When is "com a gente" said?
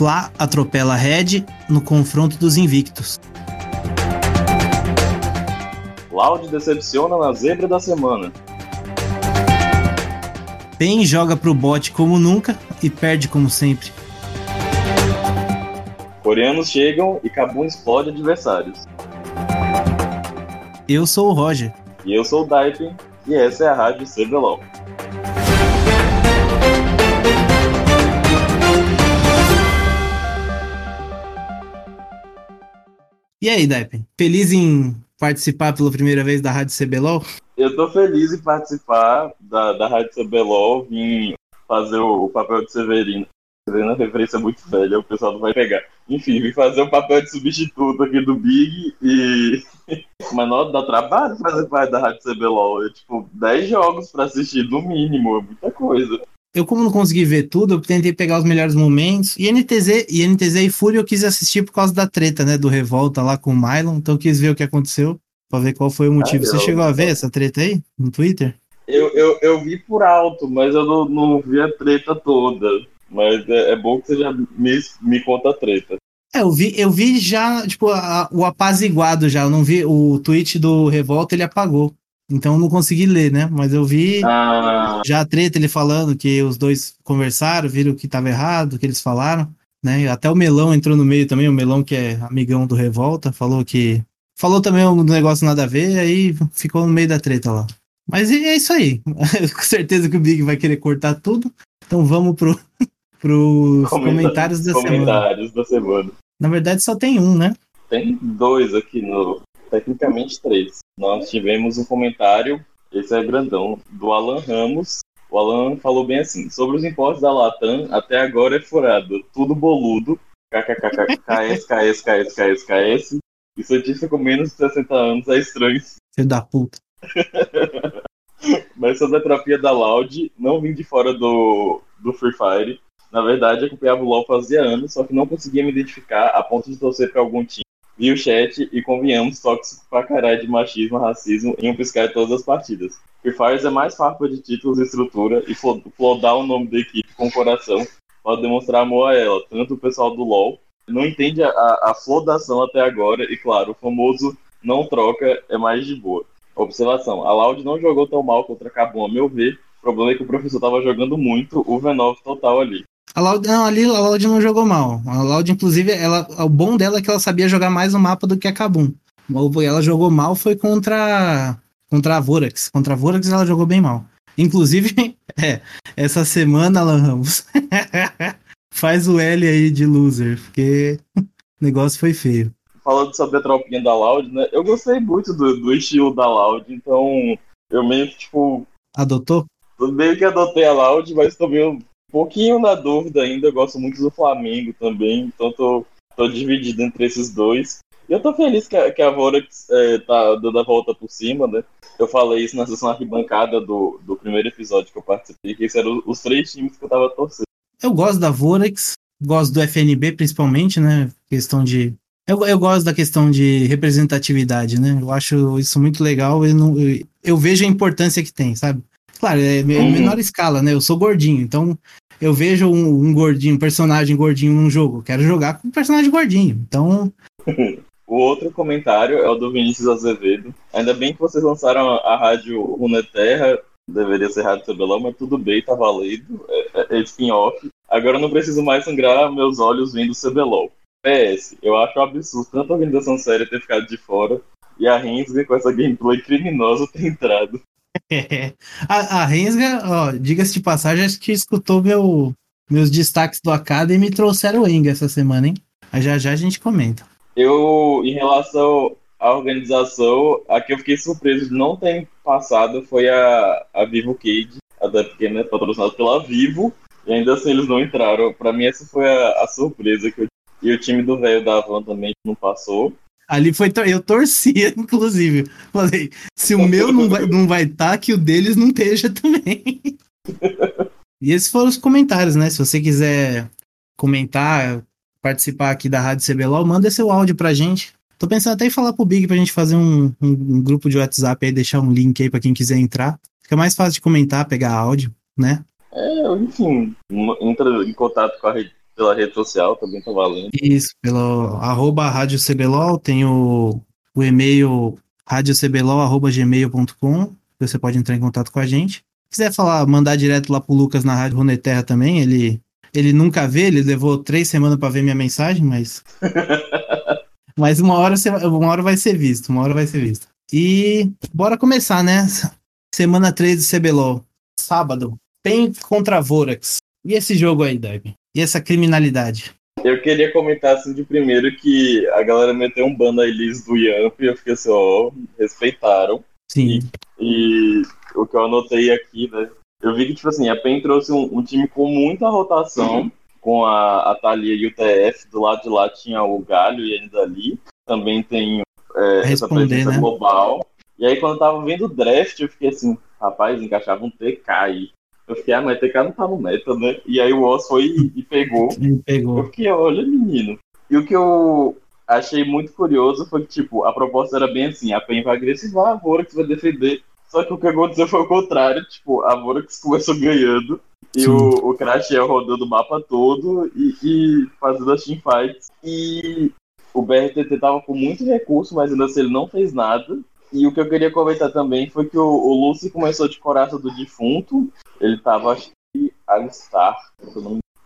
308.52-309.02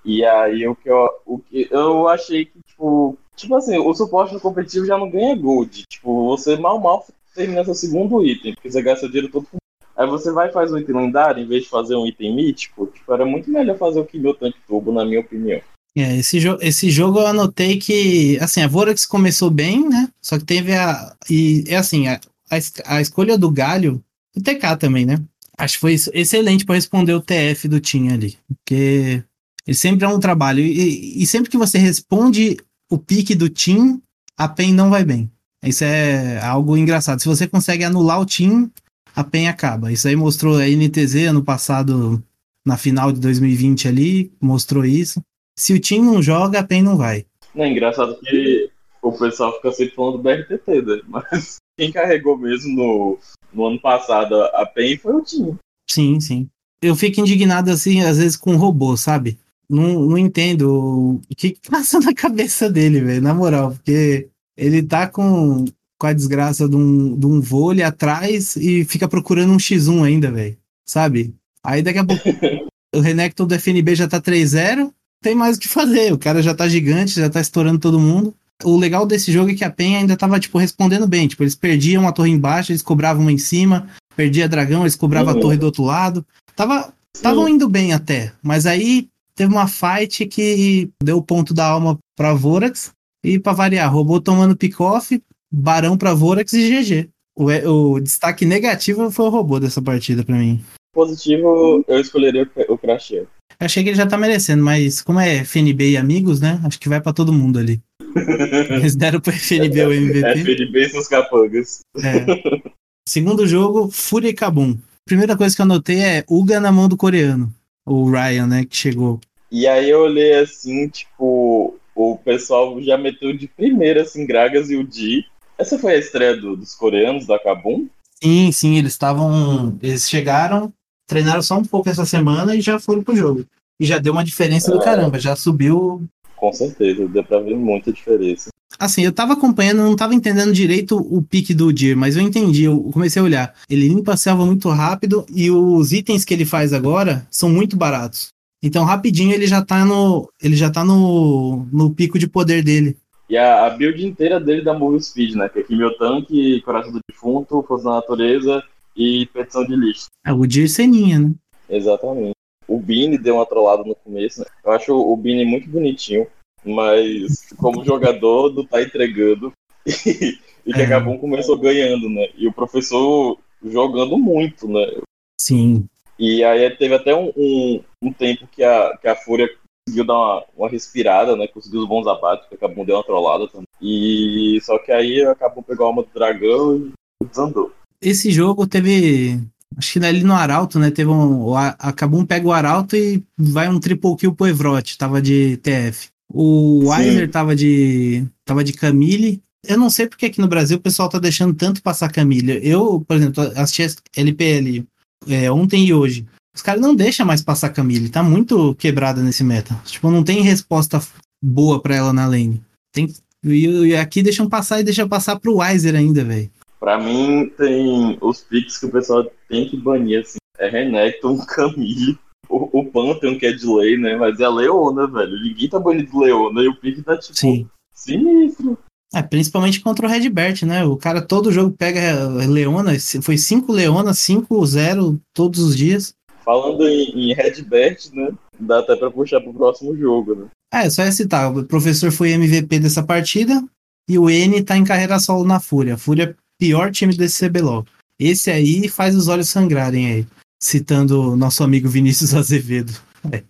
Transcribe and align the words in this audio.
E 0.04 0.24
aí 0.24 0.66
o 0.66 0.74
que 0.74 0.90
eu, 0.90 1.08
o 1.24 1.38
que 1.38 1.68
eu 1.70 2.08
achei 2.08 2.44
que, 2.44 2.58
tipo, 2.66 3.18
tipo 3.34 3.54
assim, 3.54 3.78
o 3.78 3.94
suporte 3.94 4.34
no 4.34 4.40
competitivo 4.40 4.86
já 4.86 4.98
não 4.98 5.10
ganha 5.10 5.36
gold. 5.36 5.84
Tipo, 5.88 6.26
você 6.26 6.56
mal 6.56 6.78
mal 6.78 7.06
termina 7.34 7.64
seu 7.64 7.74
segundo 7.74 8.24
item, 8.24 8.54
porque 8.54 8.70
você 8.70 8.82
gasta 8.82 9.06
dinheiro 9.06 9.30
todo 9.30 9.46
com. 9.50 9.58
Aí 9.96 10.08
você 10.08 10.32
vai 10.32 10.48
e 10.48 10.52
faz 10.52 10.72
um 10.72 10.78
item 10.78 10.96
lendário 10.96 11.42
em 11.42 11.46
vez 11.46 11.64
de 11.64 11.70
fazer 11.70 11.94
um 11.94 12.06
item 12.06 12.34
mítico. 12.34 12.86
Tipo, 12.88 13.14
era 13.14 13.24
muito 13.24 13.50
melhor 13.50 13.78
fazer 13.78 14.00
o 14.00 14.08
meu 14.14 14.34
tanque 14.34 14.58
turbo, 14.66 14.92
na 14.92 15.04
minha 15.04 15.20
opinião. 15.20 15.60
É, 15.96 16.16
esse, 16.16 16.40
jo 16.40 16.58
esse 16.60 16.90
jogo 16.90 17.20
eu 17.20 17.26
anotei 17.28 17.78
que, 17.78 18.36
assim, 18.40 18.60
a 18.60 18.66
Vorax 18.66 19.06
começou 19.06 19.48
bem, 19.48 19.88
né? 19.88 20.08
Só 20.20 20.36
que 20.36 20.44
teve 20.44 20.72
a. 20.74 21.14
E 21.30 21.62
é 21.68 21.76
assim, 21.76 22.08
a, 22.08 22.20
a, 22.50 22.96
a 22.96 23.00
escolha 23.00 23.38
do 23.38 23.50
Galho, 23.50 24.02
o 24.36 24.40
TK 24.40 24.76
também, 24.78 25.06
né? 25.06 25.22
Acho 25.56 25.74
que 25.74 25.80
foi 25.80 25.94
excelente 26.12 26.64
para 26.64 26.74
responder 26.74 27.14
o 27.14 27.20
TF 27.20 27.68
do 27.68 27.80
Tim 27.80 28.08
ali. 28.08 28.36
Porque 28.48 29.22
ele 29.66 29.76
sempre 29.76 30.04
é 30.04 30.08
um 30.08 30.18
trabalho. 30.18 30.60
E, 30.60 31.22
e 31.22 31.26
sempre 31.26 31.50
que 31.50 31.56
você 31.56 31.78
responde 31.78 32.56
o 32.90 32.98
pique 32.98 33.34
do 33.34 33.48
Tim, 33.48 34.02
a 34.36 34.48
PEN 34.48 34.72
não 34.74 34.90
vai 34.90 35.04
bem. 35.04 35.30
Isso 35.64 35.84
é 35.84 36.40
algo 36.40 36.76
engraçado. 36.76 37.20
Se 37.20 37.28
você 37.28 37.46
consegue 37.46 37.84
anular 37.84 38.20
o 38.20 38.26
Tim, 38.26 38.70
a 39.14 39.22
PEN 39.22 39.48
acaba. 39.48 39.92
Isso 39.92 40.08
aí 40.08 40.16
mostrou 40.16 40.58
a 40.58 40.66
NTZ 40.66 41.28
ano 41.28 41.42
passado, 41.42 42.22
na 42.66 42.76
final 42.76 43.12
de 43.12 43.20
2020 43.20 43.88
ali, 43.88 44.32
mostrou 44.40 44.84
isso. 44.84 45.22
Se 45.56 45.72
o 45.72 45.78
Tim 45.78 46.00
não 46.02 46.20
joga, 46.20 46.58
a 46.58 46.64
PEN 46.64 46.82
não 46.82 46.96
vai. 46.96 47.24
Não, 47.54 47.64
é 47.64 47.70
engraçado 47.70 48.18
que 48.20 48.68
o 49.00 49.12
pessoal 49.12 49.54
fica 49.56 49.70
sempre 49.72 49.94
falando 49.94 50.16
do 50.16 50.22
BRTT, 50.22 50.82
né? 50.82 51.00
Mas 51.06 51.58
quem 51.76 51.92
carregou 51.92 52.36
mesmo 52.36 52.74
no, 52.74 53.18
no 53.52 53.66
ano 53.66 53.80
passado 53.80 54.34
a 54.42 54.66
PEN 54.66 54.96
foi 54.98 55.14
o 55.14 55.22
Tim. 55.22 55.58
Sim, 55.88 56.20
sim. 56.20 56.48
Eu 56.80 56.94
fico 56.94 57.20
indignado 57.20 57.70
assim, 57.70 58.02
às 58.02 58.18
vezes, 58.18 58.36
com 58.36 58.56
robô, 58.56 58.96
sabe? 58.96 59.38
Não, 59.68 60.00
não 60.02 60.18
entendo 60.18 61.20
o 61.30 61.34
que 61.36 61.56
passa 61.68 61.98
na 62.00 62.14
cabeça 62.14 62.70
dele, 62.70 63.00
velho, 63.00 63.22
na 63.22 63.34
moral, 63.34 63.72
porque 63.72 64.28
ele 64.56 64.82
tá 64.82 65.08
com, 65.08 65.64
com 65.98 66.06
a 66.06 66.12
desgraça 66.12 66.68
de 66.68 66.76
um, 66.76 67.18
de 67.18 67.26
um 67.26 67.40
vôlei 67.40 67.82
atrás 67.82 68.56
e 68.56 68.84
fica 68.84 69.08
procurando 69.08 69.52
um 69.52 69.56
X1 69.56 70.04
ainda, 70.04 70.30
velho. 70.30 70.56
Sabe? 70.86 71.34
Aí 71.62 71.82
daqui 71.82 71.98
a 71.98 72.04
pouco 72.04 72.22
o 72.94 73.00
Renekton 73.00 73.46
do 73.46 73.54
FNB 73.54 73.94
já 73.94 74.06
tá 74.06 74.20
3-0, 74.20 74.92
tem 75.22 75.34
mais 75.34 75.56
o 75.56 75.60
que 75.60 75.68
fazer. 75.68 76.12
O 76.12 76.18
cara 76.18 76.42
já 76.42 76.54
tá 76.54 76.68
gigante, 76.68 77.18
já 77.18 77.30
tá 77.30 77.40
estourando 77.40 77.78
todo 77.80 77.98
mundo 77.98 78.34
o 78.62 78.76
legal 78.76 79.06
desse 79.06 79.32
jogo 79.32 79.50
é 79.50 79.54
que 79.54 79.64
a 79.64 79.70
PEN 79.70 79.96
ainda 79.96 80.16
tava, 80.16 80.38
tipo, 80.38 80.58
respondendo 80.58 81.06
bem. 81.06 81.26
Tipo, 81.26 81.42
eles 81.42 81.54
perdiam 81.54 82.06
a 82.06 82.12
torre 82.12 82.30
embaixo, 82.30 82.72
eles 82.72 82.82
cobravam 82.82 83.22
uma 83.22 83.32
em 83.32 83.38
cima, 83.38 83.88
perdia 84.16 84.48
dragão, 84.48 84.82
eles 84.82 84.96
cobravam 84.96 85.32
uhum. 85.32 85.38
a 85.38 85.42
torre 85.42 85.56
do 85.56 85.66
outro 85.66 85.84
lado. 85.84 86.24
Tava, 86.54 86.92
estavam 87.14 87.48
indo 87.48 87.68
bem 87.68 87.92
até, 87.92 88.32
mas 88.42 88.66
aí 88.66 89.08
teve 89.34 89.52
uma 89.52 89.66
fight 89.66 90.26
que 90.26 90.90
deu 91.02 91.16
o 91.18 91.22
ponto 91.22 91.52
da 91.52 91.66
alma 91.66 91.98
pra 92.16 92.32
Vorax, 92.32 92.92
e 93.24 93.38
pra 93.38 93.54
variar, 93.54 93.92
robô 93.92 94.20
tomando 94.20 94.56
pick-off, 94.56 95.20
barão 95.50 95.96
pra 95.96 96.12
Vorax 96.12 96.52
e 96.52 96.68
GG. 96.68 97.08
O, 97.36 97.46
o 97.46 98.00
destaque 98.00 98.44
negativo 98.44 99.10
foi 99.10 99.24
o 99.24 99.30
robô 99.30 99.58
dessa 99.58 99.80
partida 99.80 100.22
para 100.22 100.36
mim. 100.36 100.62
Positivo, 100.92 101.84
eu 101.88 102.00
escolheria 102.00 102.48
o 102.68 102.78
Crasher. 102.78 103.26
Achei 103.58 103.82
que 103.82 103.88
ele 103.88 103.96
já 103.96 104.06
tá 104.06 104.16
merecendo, 104.16 104.62
mas 104.62 105.00
como 105.00 105.18
é 105.18 105.36
FNB 105.38 105.90
e 105.90 105.96
amigos, 105.96 106.40
né? 106.40 106.60
Acho 106.64 106.78
que 106.78 106.88
vai 106.88 107.00
para 107.00 107.12
todo 107.12 107.32
mundo 107.32 107.58
ali. 107.58 107.80
Eles 108.70 108.96
deram 108.96 109.20
pro 109.20 109.32
FNB 109.32 109.86
o 109.86 109.92
MVP. 109.92 110.40
FNB 110.40 110.80
e 110.80 110.88
seus 110.88 111.08
capangas. 111.08 111.80
É. 111.96 112.72
Segundo 113.06 113.46
jogo, 113.46 113.90
Fúria 113.90 114.28
e 114.28 114.34
Kabum. 114.34 114.78
Primeira 115.04 115.36
coisa 115.36 115.54
que 115.54 115.60
eu 115.60 115.64
anotei 115.64 116.00
é 116.00 116.24
Uga 116.28 116.58
na 116.58 116.72
mão 116.72 116.88
do 116.88 116.96
coreano. 116.96 117.52
O 117.84 118.10
Ryan, 118.10 118.46
né, 118.46 118.64
que 118.64 118.76
chegou. 118.76 119.20
E 119.50 119.66
aí 119.66 119.90
eu 119.90 120.00
olhei 120.00 120.34
assim, 120.34 120.88
tipo, 120.88 121.78
o 121.94 122.16
pessoal 122.18 122.80
já 122.82 122.96
meteu 122.96 123.36
de 123.36 123.46
primeira, 123.46 124.02
assim, 124.02 124.26
Gragas 124.26 124.70
e 124.70 124.76
o 124.76 124.82
Di. 124.82 125.24
Essa 125.58 125.78
foi 125.78 125.94
a 125.94 125.98
estreia 125.98 126.36
do, 126.36 126.56
dos 126.56 126.74
coreanos 126.74 127.26
da 127.26 127.38
Kabum? 127.38 127.86
Sim, 128.22 128.50
sim, 128.50 128.76
eles 128.76 128.92
estavam. 128.92 129.78
Eles 129.82 130.08
chegaram, 130.08 130.72
treinaram 131.06 131.42
só 131.42 131.58
um 131.58 131.64
pouco 131.64 131.88
essa 131.88 132.06
semana 132.06 132.56
e 132.56 132.60
já 132.60 132.80
foram 132.80 133.02
pro 133.02 133.14
jogo. 133.14 133.44
E 133.78 133.84
já 133.84 133.98
deu 133.98 134.12
uma 134.12 134.24
diferença 134.24 134.70
é... 134.70 134.74
do 134.74 134.80
caramba, 134.80 135.18
já 135.18 135.36
subiu. 135.36 136.08
Com 136.44 136.52
certeza, 136.52 137.08
deu 137.08 137.24
pra 137.24 137.40
ver 137.40 137.56
muita 137.56 137.90
diferença. 137.90 138.50
Assim, 138.78 139.02
eu 139.02 139.12
tava 139.12 139.32
acompanhando, 139.32 139.78
não 139.78 139.96
tava 139.96 140.14
entendendo 140.14 140.52
direito 140.52 140.94
o 140.98 141.22
pique 141.22 141.54
do 141.54 141.72
Dir, 141.72 141.96
mas 141.96 142.16
eu 142.16 142.22
entendi, 142.22 142.64
eu 142.64 142.82
comecei 142.92 143.22
a 143.22 143.24
olhar. 143.24 143.54
Ele 143.66 143.88
limpa 143.88 144.12
a 144.12 144.16
selva 144.18 144.44
muito 144.44 144.68
rápido 144.68 145.24
e 145.34 145.50
os 145.50 145.94
itens 145.94 146.22
que 146.22 146.34
ele 146.34 146.44
faz 146.44 146.74
agora 146.74 147.26
são 147.30 147.48
muito 147.48 147.78
baratos. 147.78 148.28
Então, 148.62 148.84
rapidinho 148.84 149.32
ele 149.32 149.46
já 149.46 149.64
tá 149.64 149.86
no. 149.86 150.28
Ele 150.42 150.54
já 150.54 150.70
tá 150.70 150.84
no, 150.84 151.66
no 151.72 151.94
pico 151.94 152.18
de 152.18 152.28
poder 152.28 152.62
dele. 152.62 152.94
E 153.26 153.38
a, 153.38 153.64
a 153.64 153.70
build 153.70 154.04
inteira 154.04 154.38
dele 154.38 154.60
dá 154.60 154.74
Move 154.74 155.02
Speed, 155.02 155.36
né? 155.36 155.48
Que 155.48 155.60
aqui 155.60 155.74
meu 155.74 155.96
tanque, 155.96 156.60
Coração 156.60 156.92
do 156.92 157.00
Defunto, 157.08 157.64
Força 157.66 157.84
da 157.84 157.94
Natureza 157.94 158.62
e 158.94 159.24
petição 159.32 159.64
de 159.64 159.74
lixo. 159.74 160.08
É 160.26 160.30
o 160.30 160.44
Dir 160.46 160.68
Seninha, 160.68 161.20
né? 161.20 161.32
Exatamente. 161.70 162.34
O 162.66 162.78
Bini 162.78 163.18
deu 163.18 163.36
uma 163.36 163.46
trollada 163.46 163.84
no 163.84 163.94
começo, 163.94 164.40
né? 164.40 164.46
Eu 164.64 164.72
acho 164.72 164.94
o 164.94 165.16
Bini 165.16 165.44
muito 165.44 165.68
bonitinho, 165.68 166.26
mas 166.64 167.52
como 167.56 167.84
jogador 167.84 168.52
não 168.52 168.64
tá 168.64 168.82
entregando. 168.82 169.52
e 169.86 170.72
que 170.72 170.80
é. 170.80 170.84
acabou 170.84 171.18
começou 171.18 171.58
ganhando, 171.58 172.08
né? 172.08 172.28
E 172.36 172.48
o 172.48 172.52
professor 172.52 173.38
jogando 173.62 174.16
muito, 174.18 174.66
né? 174.66 175.00
Sim. 175.40 175.86
E 176.18 176.42
aí 176.44 176.70
teve 176.70 176.94
até 176.94 177.14
um, 177.14 177.32
um, 177.36 177.84
um 178.02 178.12
tempo 178.12 178.46
que 178.46 178.62
a, 178.62 178.96
que 178.96 179.08
a 179.08 179.16
Fúria 179.16 179.48
conseguiu 179.86 180.06
dar 180.06 180.14
uma, 180.14 180.44
uma 180.56 180.68
respirada, 180.68 181.36
né? 181.36 181.46
Conseguiu 181.48 181.80
os 181.80 181.88
bons 181.88 182.06
abates, 182.06 182.48
que 182.48 182.54
acabou 182.54 182.84
deu 182.84 182.96
uma 182.96 183.04
trollada 183.04 183.46
também. 183.48 183.66
E 183.82 184.58
só 184.62 184.78
que 184.78 184.90
aí 184.90 185.22
acabou 185.26 185.62
pegando 185.62 185.84
a 185.84 185.86
alma 185.88 186.02
do 186.02 186.08
dragão 186.14 186.76
e 186.76 186.92
desandou 187.26 187.72
esse 188.04 188.30
jogo 188.30 188.66
teve. 188.66 189.40
Acho 189.76 189.92
que 189.92 190.06
ali 190.06 190.22
no 190.22 190.34
Arauto, 190.34 190.78
né? 190.78 190.90
Teve 190.90 191.10
um. 191.10 191.56
Acabou 191.56 192.20
um 192.20 192.26
pega 192.26 192.46
o 192.46 192.52
Arauto 192.52 192.96
e 192.96 193.22
vai 193.36 193.68
um 193.68 193.80
triple 193.80 194.16
kill 194.16 194.34
pro 194.34 194.46
Evrot, 194.46 194.96
tava 194.96 195.20
de 195.20 195.56
TF. 195.58 196.08
O 196.32 196.88
Weiser 196.88 197.30
tava 197.30 197.54
de. 197.54 198.24
tava 198.44 198.64
de 198.64 198.72
Camille. 198.72 199.42
Eu 199.66 199.78
não 199.78 199.88
sei 199.88 200.06
porque 200.06 200.26
aqui 200.26 200.40
no 200.40 200.48
Brasil 200.48 200.76
o 200.76 200.80
pessoal 200.80 201.08
tá 201.08 201.18
deixando 201.18 201.54
tanto 201.54 201.82
passar 201.82 202.12
Camille. 202.12 202.60
Eu, 202.62 203.04
por 203.06 203.16
exemplo, 203.16 203.42
assisti 203.56 203.96
LPL 204.16 204.84
é, 205.28 205.50
ontem 205.50 205.86
e 205.86 205.94
hoje. 205.94 206.26
Os 206.54 206.62
caras 206.62 206.80
não 206.80 206.94
deixam 206.94 207.26
mais 207.26 207.42
passar 207.42 207.70
Camille. 207.70 208.08
Tá 208.08 208.22
muito 208.22 208.74
quebrada 208.76 209.22
nesse 209.22 209.42
meta. 209.42 209.74
Tipo, 209.84 210.10
não 210.10 210.22
tem 210.22 210.42
resposta 210.42 211.02
boa 211.42 211.80
pra 211.80 211.96
ela 211.96 212.12
na 212.12 212.26
lane. 212.26 212.62
Tem, 212.92 213.12
e, 213.44 213.94
aqui 213.96 214.22
deixam 214.22 214.48
passar 214.48 214.80
e 214.80 214.84
deixam 214.84 215.08
passar 215.08 215.38
pro 215.38 215.56
Weiser 215.56 215.94
ainda, 215.94 216.24
velho. 216.24 216.50
Pra 216.84 216.98
mim, 216.98 217.50
tem 217.56 218.18
os 218.20 218.42
picks 218.42 218.76
que 218.76 218.84
o 218.84 218.92
pessoal 218.92 219.24
tem 219.48 219.66
que 219.66 219.74
banir, 219.74 220.20
assim. 220.20 220.36
É 220.58 220.68
Renekton, 220.68 221.38
Camille, 221.48 222.18
o, 222.46 222.80
o 222.80 222.84
Pantheon, 222.84 223.38
que 223.38 223.46
é 223.46 223.52
de 223.52 223.66
lei, 223.66 223.96
né? 223.96 224.16
Mas 224.16 224.38
é 224.38 224.44
a 224.44 224.50
Leona, 224.50 225.06
velho. 225.06 225.42
Ninguém 225.42 225.66
tá 225.66 225.80
banindo 225.80 226.20
Leona 226.20 226.60
e 226.60 226.68
o 226.68 226.76
pick 226.76 227.02
tá, 227.02 227.16
tipo, 227.16 227.38
Sim. 227.38 227.66
sinistro. 227.90 228.76
É, 229.14 229.22
principalmente 229.22 229.80
contra 229.80 230.06
o 230.06 230.10
Redbert, 230.10 230.66
né? 230.66 230.84
O 230.84 230.94
cara 230.98 231.22
todo 231.22 231.50
jogo 231.50 231.74
pega 231.74 232.28
Leona, 232.28 232.92
foi 233.22 233.38
5 233.38 233.72
Leona, 233.72 234.10
5-0 234.10 235.18
todos 235.34 235.60
os 235.60 235.74
dias. 235.74 236.12
Falando 236.44 236.86
em, 236.86 237.30
em 237.30 237.32
Redbert, 237.32 238.10
né? 238.12 238.30
Dá 238.60 238.80
até 238.80 238.94
pra 238.94 239.10
puxar 239.10 239.40
pro 239.40 239.54
próximo 239.54 239.96
jogo, 239.96 240.34
né? 240.34 240.48
É, 240.70 240.90
só 240.90 241.02
ia 241.02 241.12
citar. 241.12 241.50
O 241.50 241.64
professor 241.64 242.12
foi 242.12 242.32
MVP 242.32 242.78
dessa 242.78 243.02
partida 243.02 243.64
e 244.06 244.18
o 244.18 244.28
N 244.28 244.62
tá 244.62 244.76
em 244.76 244.84
carreira 244.84 245.18
solo 245.18 245.46
na 245.46 245.58
Fúria. 245.58 245.96
Fúria 245.96 246.24
é 246.24 246.43
pior 246.58 246.90
time 246.90 247.16
desse 247.16 247.48
CBLOL. 247.48 247.84
Esse 248.18 248.50
aí 248.50 248.88
faz 248.88 249.14
os 249.16 249.28
olhos 249.28 249.48
sangrarem 249.48 250.06
aí. 250.06 250.26
Citando 250.62 251.36
nosso 251.36 251.62
amigo 251.62 251.88
Vinícius 251.88 252.32
Azevedo. 252.34 252.92
É. 253.32 253.42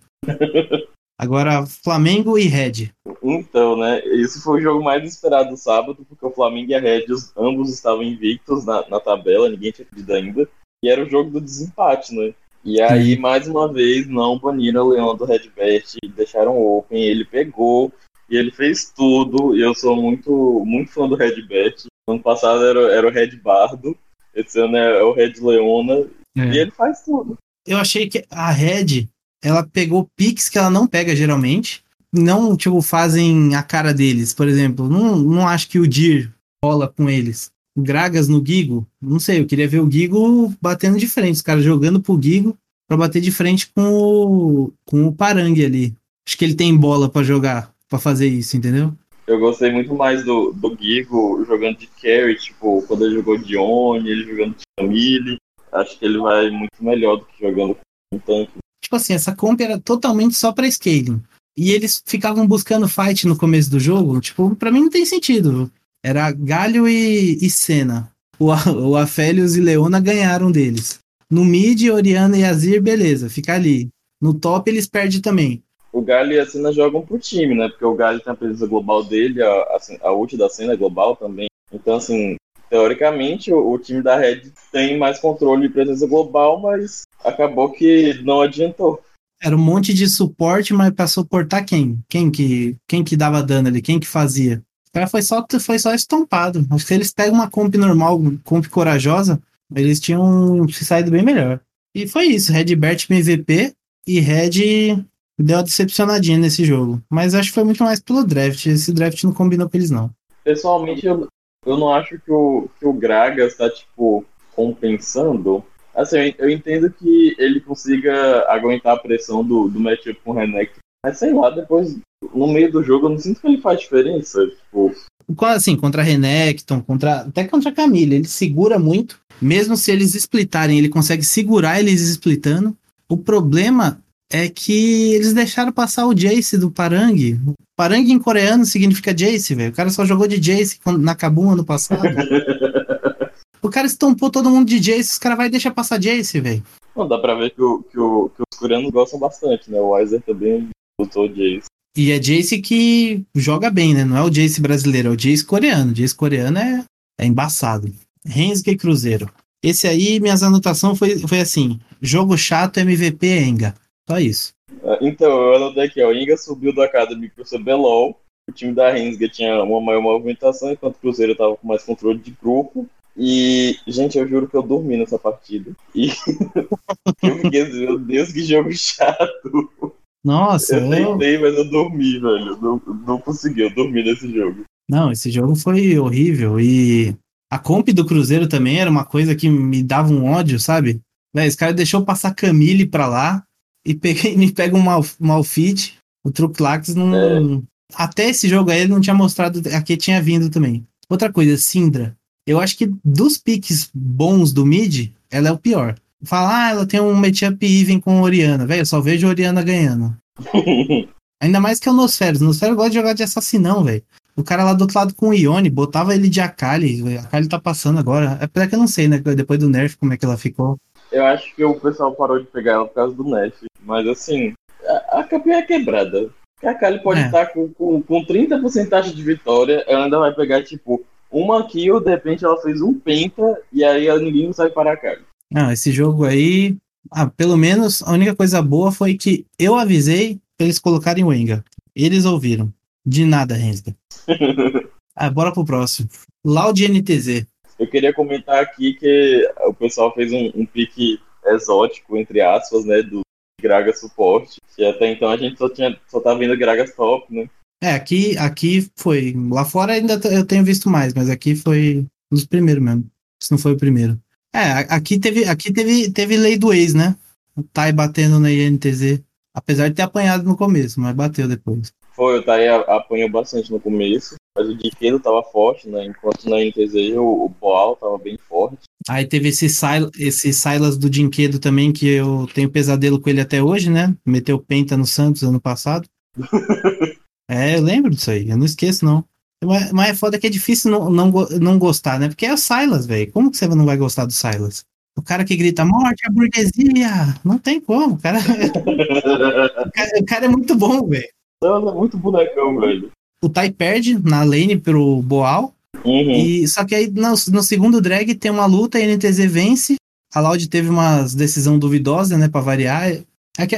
Agora, 1.17 1.65
Flamengo 1.65 2.37
e 2.37 2.45
Red. 2.45 2.91
Então, 3.23 3.77
né? 3.77 4.01
Esse 4.05 4.41
foi 4.41 4.59
o 4.59 4.63
jogo 4.63 4.83
mais 4.83 5.07
esperado 5.07 5.51
do 5.51 5.57
sábado, 5.57 6.05
porque 6.07 6.25
o 6.25 6.31
Flamengo 6.31 6.71
e 6.71 6.75
a 6.75 6.79
Red 6.79 7.05
ambos 7.37 7.69
estavam 7.69 8.03
invictos 8.03 8.65
na, 8.65 8.87
na 8.89 8.99
tabela, 8.99 9.49
ninguém 9.49 9.71
tinha 9.71 9.85
pedido 9.85 10.13
ainda. 10.13 10.49
E 10.83 10.89
era 10.89 11.03
o 11.03 11.09
jogo 11.09 11.31
do 11.31 11.41
desempate, 11.41 12.13
né? 12.13 12.33
E 12.65 12.81
aí, 12.81 13.17
mais 13.17 13.47
uma 13.47 13.71
vez, 13.71 14.07
não 14.07 14.39
baniram 14.39 14.87
o 14.87 14.89
Leão 14.89 15.15
do 15.15 15.23
Redbert, 15.23 15.85
deixaram 16.15 16.59
open, 16.59 17.01
ele 17.03 17.23
pegou 17.23 17.93
e 18.27 18.35
ele 18.35 18.51
fez 18.51 18.91
tudo. 18.91 19.55
E 19.55 19.61
eu 19.61 19.73
sou 19.75 19.95
muito, 19.95 20.63
muito 20.65 20.91
fã 20.91 21.07
do 21.07 21.15
Redbert. 21.15 21.85
Ano 22.07 22.21
passado 22.21 22.63
era, 22.63 22.79
era 22.93 23.07
o 23.07 23.11
Red 23.11 23.37
Bardo, 23.37 23.97
esse 24.33 24.59
ano 24.59 24.77
é 24.77 25.03
o 25.03 25.13
Red 25.13 25.33
Leona, 25.41 26.07
é. 26.37 26.53
e 26.53 26.57
ele 26.59 26.71
faz 26.71 27.01
tudo. 27.01 27.37
Eu 27.65 27.77
achei 27.79 28.07
que 28.07 28.23
a 28.29 28.51
Red, 28.51 29.07
ela 29.43 29.65
pegou 29.65 30.07
picks 30.15 30.47
que 30.47 30.57
ela 30.57 30.69
não 30.69 30.85
pega 30.85 31.15
geralmente, 31.15 31.83
não, 32.13 32.55
tipo, 32.55 32.81
fazem 32.81 33.55
a 33.55 33.63
cara 33.63 33.93
deles. 33.93 34.33
Por 34.33 34.47
exemplo, 34.47 34.87
não, 34.87 35.17
não 35.17 35.47
acho 35.47 35.67
que 35.67 35.79
o 35.79 35.87
Dir 35.87 36.33
rola 36.63 36.87
com 36.87 37.09
eles. 37.09 37.51
Gragas 37.77 38.29
no 38.29 38.45
Gigo, 38.45 38.87
não 39.01 39.19
sei, 39.19 39.41
eu 39.41 39.45
queria 39.45 39.67
ver 39.67 39.81
o 39.81 39.91
Gigo 39.91 40.53
batendo 40.61 40.97
de 40.97 41.07
frente, 41.07 41.35
os 41.35 41.41
caras 41.41 41.63
jogando 41.63 41.99
pro 41.99 42.21
Gigo 42.21 42.57
para 42.87 42.95
bater 42.95 43.21
de 43.21 43.31
frente 43.31 43.67
com 43.75 43.91
o, 43.91 44.73
com 44.85 45.07
o 45.07 45.13
Parang 45.13 45.65
ali. 45.65 45.93
Acho 46.25 46.37
que 46.37 46.45
ele 46.45 46.55
tem 46.55 46.75
bola 46.75 47.09
para 47.09 47.23
jogar, 47.23 47.73
para 47.89 47.99
fazer 47.99 48.27
isso, 48.27 48.55
entendeu? 48.55 48.93
Eu 49.27 49.39
gostei 49.39 49.71
muito 49.71 49.93
mais 49.95 50.23
do, 50.23 50.51
do 50.51 50.77
Gigo 50.79 51.43
jogando 51.45 51.77
de 51.77 51.87
carry, 51.87 52.37
tipo, 52.37 52.83
quando 52.83 53.05
ele 53.05 53.15
jogou 53.15 53.37
de 53.37 53.57
Oni, 53.57 54.09
ele 54.09 54.23
jogando 54.23 54.55
de 54.55 54.63
Camille. 54.77 55.37
Acho 55.71 55.97
que 55.97 56.05
ele 56.05 56.19
vai 56.19 56.49
muito 56.49 56.81
melhor 56.81 57.17
do 57.17 57.25
que 57.25 57.41
jogando 57.41 57.75
com 57.75 58.17
um 58.17 58.19
tanque. 58.19 58.51
Tipo 58.83 58.95
assim, 58.95 59.13
essa 59.13 59.35
comp 59.35 59.59
era 59.61 59.79
totalmente 59.79 60.35
só 60.35 60.51
pra 60.51 60.69
scaling. 60.69 61.21
E 61.57 61.71
eles 61.71 62.03
ficavam 62.05 62.45
buscando 62.45 62.87
fight 62.87 63.25
no 63.25 63.37
começo 63.37 63.71
do 63.71 63.79
jogo. 63.79 64.19
Tipo, 64.21 64.55
pra 64.55 64.71
mim 64.71 64.81
não 64.81 64.89
tem 64.89 65.05
sentido. 65.05 65.71
Era 66.03 66.31
Galho 66.31 66.87
e, 66.87 67.37
e 67.41 67.49
Senna. 67.49 68.11
O, 68.37 68.47
o 68.47 68.95
Afélios 68.95 69.55
e 69.55 69.61
Leona 69.61 69.99
ganharam 69.99 70.51
deles. 70.51 70.99
No 71.29 71.43
mid, 71.43 71.89
Oriana 71.89 72.37
e 72.37 72.43
Azir, 72.43 72.81
beleza, 72.81 73.29
fica 73.29 73.55
ali. 73.55 73.89
No 74.21 74.33
top, 74.33 74.69
eles 74.69 74.85
perdem 74.85 75.19
também. 75.19 75.63
O 75.95 76.01
Galho 76.01 76.33
e 76.33 76.39
a 76.41 76.45
Senna 76.45 76.73
jogam 76.73 77.05
pro 77.05 77.17
time, 77.17 77.55
né? 77.55 77.69
Porque 77.69 77.85
o 77.85 77.95
Galho 77.95 78.19
tem 78.19 78.33
a 78.33 78.35
presença 78.35 78.67
global 78.67 79.01
dele, 79.01 79.41
a, 79.41 79.47
a, 79.49 79.79
a 80.01 80.13
ult 80.13 80.35
da 80.35 80.49
Senna 80.49 80.73
é 80.73 80.75
global 80.75 81.15
também. 81.15 81.47
Então, 81.71 81.95
assim, 81.95 82.35
teoricamente, 82.69 83.53
o, 83.53 83.71
o, 83.71 83.79
time 83.79 84.01
da 84.01 84.17
Red 84.17 84.41
tem 84.73 84.97
mais 84.97 85.19
controle 85.19 85.65
de 85.65 85.73
presença 85.73 86.05
global, 86.05 86.59
mas 86.59 87.03
acabou 87.23 87.71
que 87.71 88.21
não 88.23 88.41
adiantou. 88.41 89.01
Era 89.41 89.55
um 89.55 89.59
monte 89.59 89.93
de 89.93 90.05
suporte, 90.09 90.73
mas 90.73 90.91
para 90.91 91.07
suportar 91.07 91.63
quem? 91.63 92.03
Quem 92.09 92.29
que, 92.29 92.75
quem 92.85 93.01
que 93.01 93.15
dava 93.15 93.41
dano 93.41 93.69
ali? 93.69 93.81
Quem 93.81 93.97
que 93.97 94.05
fazia? 94.05 94.61
O 94.89 94.91
cara 94.91 95.07
foi 95.07 95.21
só, 95.21 95.45
foi 95.61 95.79
só 95.79 95.93
estompado. 95.93 96.67
Acho 96.71 96.83
que 96.83 96.87
se 96.89 96.93
eles 96.93 97.13
pegam 97.13 97.35
uma 97.35 97.49
comp 97.49 97.73
normal, 97.75 98.21
comp 98.43 98.65
corajosa, 98.67 99.41
eles 99.73 100.01
tinham 100.01 100.67
se 100.67 100.83
saído 100.83 101.09
bem 101.09 101.23
melhor. 101.23 101.61
E 101.95 102.05
foi 102.05 102.25
isso. 102.25 102.51
Red 102.51 102.75
Bert 102.75 103.09
MVP 103.09 103.73
e 104.05 104.19
Red 104.19 105.05
deu 105.37 105.57
uma 105.57 105.63
decepcionadinha 105.63 106.37
nesse 106.37 106.63
jogo. 106.63 107.01
Mas 107.09 107.35
acho 107.35 107.49
que 107.49 107.55
foi 107.55 107.63
muito 107.63 107.83
mais 107.83 107.99
pelo 107.99 108.23
draft. 108.23 108.65
Esse 108.65 108.93
draft 108.93 109.23
não 109.23 109.33
combinou 109.33 109.69
com 109.69 109.77
eles, 109.77 109.91
não. 109.91 110.09
Pessoalmente, 110.43 111.05
eu, 111.05 111.27
eu 111.65 111.77
não 111.77 111.91
acho 111.91 112.19
que 112.19 112.31
o, 112.31 112.69
que 112.79 112.85
o 112.85 112.93
Gragas 112.93 113.53
está, 113.53 113.69
tipo, 113.69 114.23
compensando. 114.55 115.63
Assim, 115.93 116.33
eu 116.37 116.49
entendo 116.49 116.89
que 116.89 117.35
ele 117.37 117.59
consiga 117.59 118.45
aguentar 118.49 118.95
a 118.95 118.99
pressão 118.99 119.43
do, 119.43 119.67
do 119.67 119.79
matchup 119.79 120.19
com 120.23 120.31
o 120.31 120.33
Renek. 120.33 120.73
Mas 121.03 121.19
sei 121.19 121.33
lá, 121.33 121.49
depois, 121.49 121.97
no 122.33 122.47
meio 122.47 122.71
do 122.71 122.83
jogo, 122.83 123.05
eu 123.05 123.11
não 123.11 123.17
sinto 123.19 123.39
que 123.39 123.47
ele 123.47 123.61
faz 123.61 123.79
diferença. 123.79 124.45
Tipo, 124.47 124.93
assim, 125.41 125.75
contra 125.75 126.03
Renekton, 126.03 126.81
contra, 126.81 127.21
até 127.21 127.43
contra 127.45 127.71
Camille, 127.71 128.15
ele 128.15 128.27
segura 128.27 128.77
muito. 128.77 129.19
Mesmo 129.41 129.75
se 129.75 129.91
eles 129.91 130.15
splitarem, 130.15 130.77
ele 130.77 130.89
consegue 130.89 131.23
segurar 131.23 131.79
eles 131.79 132.01
splitando. 132.01 132.75
O 133.07 133.17
problema 133.17 134.01
é 134.31 134.49
que 134.49 135.13
eles 135.13 135.33
deixaram 135.33 135.71
passar 135.71 136.05
o 136.05 136.13
Jace 136.13 136.57
do 136.57 136.71
Parang. 136.71 137.39
Parang 137.75 138.11
em 138.11 138.19
coreano 138.19 138.65
significa 138.65 139.13
Jace, 139.13 139.53
velho. 139.53 139.71
O 139.71 139.75
cara 139.75 139.89
só 139.89 140.05
jogou 140.05 140.27
de 140.27 140.39
Jace 140.39 140.79
na 140.99 141.15
Kabum 141.15 141.51
ano 141.51 141.65
passado. 141.65 142.01
o 143.61 143.69
cara 143.69 143.87
estompou 143.87 144.29
todo 144.29 144.49
mundo 144.49 144.67
de 144.67 144.79
Jace, 144.79 145.13
os 145.13 145.19
caras 145.19 145.37
vai 145.37 145.49
deixar 145.49 145.71
passar 145.71 145.99
Jace, 145.99 146.39
velho. 146.39 146.63
Não, 146.95 147.07
dá 147.07 147.17
pra 147.17 147.35
ver 147.35 147.51
que, 147.51 147.61
o, 147.61 147.83
que, 147.83 147.99
o, 147.99 148.29
que 148.29 148.41
os 148.41 148.57
coreanos 148.57 148.91
gostam 148.91 149.19
bastante, 149.19 149.69
né? 149.69 149.79
O 149.79 149.89
Weiser 149.89 150.21
também 150.21 150.69
botou 150.99 151.27
Jace. 151.27 151.67
E 151.97 152.11
é 152.11 152.19
Jace 152.19 152.59
que 152.61 153.23
joga 153.35 153.69
bem, 153.69 153.93
né? 153.93 154.03
Não 154.03 154.17
é 154.17 154.21
o 154.21 154.29
Jace 154.29 154.61
brasileiro, 154.61 155.09
é 155.09 155.11
o 155.11 155.17
Jace 155.17 155.45
coreano. 155.45 155.91
O 155.91 155.93
Jace 155.93 156.15
coreano 156.15 156.57
é, 156.57 156.83
é 157.19 157.25
embaçado. 157.25 157.91
Rensga 158.25 158.71
e 158.71 158.77
Cruzeiro. 158.77 159.29
Esse 159.63 159.87
aí, 159.87 160.19
minhas 160.19 160.43
anotações 160.43 160.97
foi, 160.97 161.19
foi 161.19 161.39
assim: 161.39 161.79
jogo 162.01 162.37
chato, 162.37 162.77
MVP 162.79 163.39
Enga. 163.39 163.75
Só 164.07 164.19
isso. 164.19 164.53
Ah, 164.83 164.99
então, 165.01 165.29
eu 165.29 165.55
anotei 165.55 165.83
aqui, 165.83 166.01
ó. 166.01 166.11
Inga 166.11 166.37
subiu 166.37 166.73
do 166.73 166.81
Academy 166.81 167.29
pro 167.29 167.43
CBLOL. 167.43 168.19
O 168.47 168.53
time 168.53 168.73
da 168.73 168.91
Rensga 168.91 169.27
tinha 169.27 169.63
uma 169.63 169.81
maior 169.81 170.01
movimentação, 170.01 170.71
enquanto 170.71 170.95
o 170.95 170.99
Cruzeiro 170.99 171.35
tava 171.35 171.57
com 171.57 171.67
mais 171.67 171.83
controle 171.83 172.19
de 172.19 172.31
grupo. 172.31 172.87
E, 173.17 173.77
gente, 173.87 174.17
eu 174.17 174.27
juro 174.27 174.47
que 174.47 174.55
eu 174.55 174.61
dormi 174.61 174.97
nessa 174.97 175.17
partida. 175.17 175.71
E 175.95 176.09
eu 177.23 177.39
fiquei 177.39 177.61
assim, 177.61 177.79
meu 177.79 177.97
Deus, 177.97 178.31
que 178.31 178.43
jogo 178.43 178.71
chato. 178.73 179.93
Nossa, 180.23 180.77
eu 180.77 180.89
tentei, 180.89 181.37
mas 181.39 181.55
eu 181.55 181.69
dormi, 181.69 182.19
velho. 182.19 182.57
Não, 182.61 182.81
não 183.07 183.19
consegui, 183.19 183.61
eu 183.61 183.73
dormi 183.73 184.03
nesse 184.03 184.31
jogo. 184.31 184.63
Não, 184.89 185.11
esse 185.11 185.31
jogo 185.31 185.55
foi 185.55 185.97
horrível. 185.97 186.59
E 186.59 187.15
a 187.51 187.57
comp 187.57 187.87
do 187.89 188.05
Cruzeiro 188.05 188.47
também 188.47 188.79
era 188.79 188.89
uma 188.89 189.05
coisa 189.05 189.35
que 189.35 189.49
me 189.49 189.81
dava 189.81 190.11
um 190.11 190.25
ódio, 190.25 190.59
sabe? 190.59 190.99
Véi, 191.33 191.47
esse 191.47 191.57
cara 191.57 191.73
deixou 191.73 192.05
passar 192.05 192.35
Camille 192.35 192.85
pra 192.85 193.07
lá 193.07 193.44
e 193.85 193.93
peguei, 193.93 194.35
me 194.37 194.51
pega 194.51 194.75
um 194.75 194.81
mal, 194.81 195.05
Malfit. 195.19 195.97
O 196.23 196.31
Truclax 196.31 196.95
não. 196.95 197.13
É. 197.15 197.61
Até 197.93 198.29
esse 198.29 198.49
jogo 198.49 198.71
aí 198.71 198.81
ele 198.81 198.91
não 198.91 198.99
tinha 198.99 199.13
mostrado 199.13 199.61
a 199.71 199.81
que 199.81 199.95
tinha 199.95 200.21
vindo 200.21 200.49
também. 200.49 200.85
Outra 201.07 201.31
coisa, 201.31 201.55
Syndra. 201.55 202.17
Eu 202.47 202.59
acho 202.59 202.77
que 202.77 202.91
dos 203.03 203.37
piques 203.37 203.89
bons 203.93 204.51
do 204.51 204.65
mid, 204.65 205.11
ela 205.31 205.49
é 205.49 205.51
o 205.51 205.57
pior. 205.57 205.95
Falar, 206.23 206.65
ah, 206.65 206.69
ela 206.71 206.85
tem 206.85 206.99
um 206.99 207.13
matchup 207.13 207.63
even 207.63 207.99
com 207.99 208.21
Oriana. 208.21 208.65
Velho, 208.65 208.81
eu 208.81 208.85
só 208.85 208.99
vejo 208.99 209.27
Oriana 209.27 209.61
ganhando. 209.61 210.15
Ainda 211.41 211.59
mais 211.59 211.79
que 211.79 211.87
é 211.87 211.91
o 211.91 211.95
Nosferos. 211.95 212.41
O 212.41 212.45
Nosferos 212.45 212.75
gosta 212.75 212.89
de 212.89 212.95
jogar 212.95 213.13
de 213.13 213.23
assassinão, 213.23 213.83
velho. 213.83 214.03
O 214.35 214.43
cara 214.43 214.63
lá 214.63 214.73
do 214.73 214.81
outro 214.81 214.97
lado 214.97 215.13
com 215.13 215.29
o 215.29 215.33
Ione, 215.33 215.69
botava 215.69 216.13
ele 216.13 216.27
de 216.27 216.41
Akali. 216.41 217.17
A 217.17 217.21
Akali 217.21 217.47
tá 217.47 217.59
passando 217.59 217.99
agora. 217.99 218.37
Apesar 218.41 218.67
que 218.67 218.75
eu 218.75 218.79
não 218.79 218.87
sei, 218.87 219.07
né? 219.07 219.19
Depois 219.19 219.59
do 219.59 219.69
nerf, 219.69 219.97
como 219.97 220.13
é 220.13 220.17
que 220.17 220.25
ela 220.25 220.37
ficou. 220.37 220.77
Eu 221.15 221.25
acho 221.25 221.55
que 221.55 221.63
o 221.63 221.79
pessoal 221.79 222.13
parou 222.13 222.39
de 222.39 222.45
pegar 222.45 222.73
ela 222.73 222.85
por 222.85 222.93
causa 222.93 223.15
do 223.15 223.23
nerf. 223.23 223.55
Mas 223.81 224.05
assim, 224.05 224.53
a, 224.85 225.21
a 225.21 225.23
campeã 225.23 225.59
é 225.59 225.61
quebrada. 225.61 226.29
A 226.61 226.71
Akali 226.71 226.99
pode 227.01 227.21
é. 227.21 227.25
estar 227.27 227.45
com, 227.53 227.69
com, 227.69 228.01
com 228.01 228.25
30% 228.25 229.13
de 229.13 229.23
vitória. 229.23 229.85
Ela 229.87 230.03
ainda 230.03 230.19
vai 230.19 230.35
pegar, 230.35 230.61
tipo, 230.63 231.05
uma 231.31 231.65
kill. 231.65 232.01
De 232.01 232.09
repente 232.09 232.43
ela 232.43 232.61
fez 232.61 232.81
um 232.81 232.93
penta. 232.93 233.61
E 233.71 233.81
aí 233.81 234.07
ninguém 234.19 234.51
sai 234.51 234.69
para 234.69 234.89
a 234.89 234.93
Akali. 234.93 235.21
Não, 235.49 235.71
esse 235.71 235.89
jogo 235.89 236.25
aí. 236.25 236.75
Ah, 237.09 237.27
pelo 237.27 237.55
menos 237.55 238.03
a 238.03 238.11
única 238.11 238.35
coisa 238.35 238.61
boa 238.61 238.91
foi 238.91 239.13
que 239.13 239.45
eu 239.57 239.75
avisei 239.75 240.37
pra 240.57 240.65
eles 240.65 240.79
colocarem 240.79 241.23
o 241.23 241.31
Enga. 241.31 241.63
Eles 241.95 242.25
ouviram. 242.25 242.73
De 243.05 243.23
nada, 243.23 243.55
Rensga. 243.55 243.95
ah, 245.15 245.29
bora 245.29 245.53
pro 245.53 245.63
próximo. 245.63 246.09
Loud 246.43 246.85
NTZ. 246.85 247.47
Eu 247.77 247.87
queria 247.87 248.13
comentar 248.13 248.61
aqui 248.61 248.93
que 248.93 249.49
o 249.67 249.73
pessoal 249.73 250.13
fez 250.13 250.31
um, 250.31 250.51
um 250.55 250.65
pique 250.65 251.19
exótico, 251.45 252.17
entre 252.17 252.41
aspas, 252.41 252.85
né, 252.85 253.01
do 253.01 253.21
Graga 253.61 253.93
suporte, 253.93 254.59
que 254.75 254.85
até 254.85 255.11
então 255.11 255.29
a 255.29 255.37
gente 255.37 255.57
só, 255.57 255.69
tinha, 255.69 255.97
só 256.07 256.19
tava 256.19 256.39
vendo 256.39 256.57
Gragas 256.57 256.93
top, 256.93 257.33
né? 257.33 257.49
É, 257.81 257.91
aqui, 257.91 258.37
aqui 258.37 258.89
foi. 258.95 259.33
Lá 259.51 259.65
fora 259.65 259.93
ainda 259.93 260.19
eu 260.31 260.45
tenho 260.45 260.63
visto 260.63 260.89
mais, 260.89 261.13
mas 261.13 261.29
aqui 261.29 261.55
foi 261.55 262.05
um 262.31 262.35
dos 262.35 262.45
primeiros 262.45 262.83
mesmo. 262.83 263.09
Se 263.41 263.51
não 263.51 263.57
foi 263.57 263.73
o 263.73 263.77
primeiro. 263.77 264.19
É, 264.53 264.71
aqui 264.89 265.19
teve, 265.19 265.45
aqui 265.45 265.71
teve, 265.71 266.09
teve 266.11 266.37
lei 266.37 266.57
do 266.57 266.73
ex, 266.73 266.93
né? 266.93 267.15
O 267.55 267.63
Tai 267.63 267.91
batendo 267.91 268.39
na 268.39 268.51
INTZ. 268.51 269.21
Apesar 269.53 269.89
de 269.89 269.95
ter 269.95 270.01
apanhado 270.01 270.43
no 270.43 270.57
começo, 270.57 270.99
mas 270.99 271.15
bateu 271.15 271.47
depois. 271.47 271.93
Foi, 272.13 272.39
o 272.39 272.43
Tai 272.43 272.67
apanhou 272.67 273.29
bastante 273.29 273.71
no 273.71 273.79
começo, 273.79 274.35
mas 274.55 274.69
o 274.69 274.75
Dinquedo 274.75 275.19
tava 275.19 275.43
forte, 275.43 275.89
né? 275.89 276.05
Enquanto 276.05 276.49
na 276.49 276.63
INTZ 276.63 276.93
o, 277.17 277.45
o 277.45 277.49
Boal 277.49 277.97
tava 277.97 278.17
bem 278.17 278.37
forte. 278.37 278.83
Aí 279.07 279.25
teve 279.25 279.49
esse, 279.49 279.67
Sil 279.67 280.09
esse 280.17 280.53
Silas 280.53 280.97
do 280.97 281.09
Dinquedo 281.09 281.59
também, 281.59 281.91
que 281.91 282.07
eu 282.07 282.47
tenho 282.53 282.69
pesadelo 282.69 283.19
com 283.19 283.29
ele 283.29 283.41
até 283.41 283.61
hoje, 283.61 283.89
né? 283.89 284.15
Meteu 284.25 284.57
penta 284.57 284.95
no 284.95 285.05
Santos 285.05 285.43
ano 285.43 285.59
passado. 285.59 286.07
é, 287.49 287.75
eu 287.77 287.81
lembro 287.81 288.09
disso 288.09 288.31
aí, 288.31 288.49
eu 288.49 288.57
não 288.57 288.65
esqueço, 288.65 289.03
não. 289.03 289.25
Mas, 289.63 289.91
mas 289.91 290.09
é 290.09 290.15
foda 290.15 290.39
que 290.39 290.47
é 290.47 290.49
difícil 290.49 290.91
não, 290.91 291.09
não, 291.09 291.31
não 291.59 291.77
gostar, 291.77 292.19
né? 292.19 292.29
Porque 292.29 292.45
é 292.45 292.53
o 292.53 292.57
Silas, 292.57 293.05
velho. 293.05 293.31
Como 293.31 293.51
que 293.51 293.57
você 293.57 293.67
não 293.67 293.85
vai 293.85 293.97
gostar 293.97 294.25
do 294.25 294.33
Silas? 294.33 294.83
O 295.17 295.21
cara 295.21 295.45
que 295.45 295.55
grita 295.55 295.85
morte 295.85 296.25
à 296.27 296.31
burguesia. 296.31 297.39
Não 297.43 297.57
tem 297.57 297.79
como. 297.79 298.15
O 298.15 298.21
cara, 298.21 298.39
o 298.39 299.91
cara, 299.91 300.11
o 300.19 300.25
cara 300.25 300.45
é 300.45 300.49
muito 300.49 300.75
bom, 300.75 301.07
velho. 301.07 301.29
Não, 301.61 301.89
é 301.89 301.93
muito 301.93 302.17
bonecão, 302.17 302.79
velho. 302.79 303.11
O 303.45 303.49
Tai 303.49 303.69
perde 303.69 304.17
na 304.27 304.41
lane 304.41 304.75
pro 304.75 305.21
Boal. 305.21 305.71
Uhum. 306.03 306.31
E, 306.31 306.67
só 306.67 306.83
que 306.83 306.95
aí 306.95 307.11
no, 307.11 307.29
no, 307.29 307.61
segundo 307.61 308.01
drag 308.01 308.33
tem 308.33 308.49
uma 308.49 308.65
luta, 308.65 308.97
a 308.97 309.01
NTZ 309.01 309.37
vence. 309.45 309.97
A 310.33 310.39
Loud 310.39 310.67
teve 310.67 310.89
uma 310.89 311.21
decisão 311.21 311.77
duvidosa, 311.77 312.39
né, 312.39 312.47
pra 312.47 312.59
variar. 312.59 313.07
É 313.07 313.23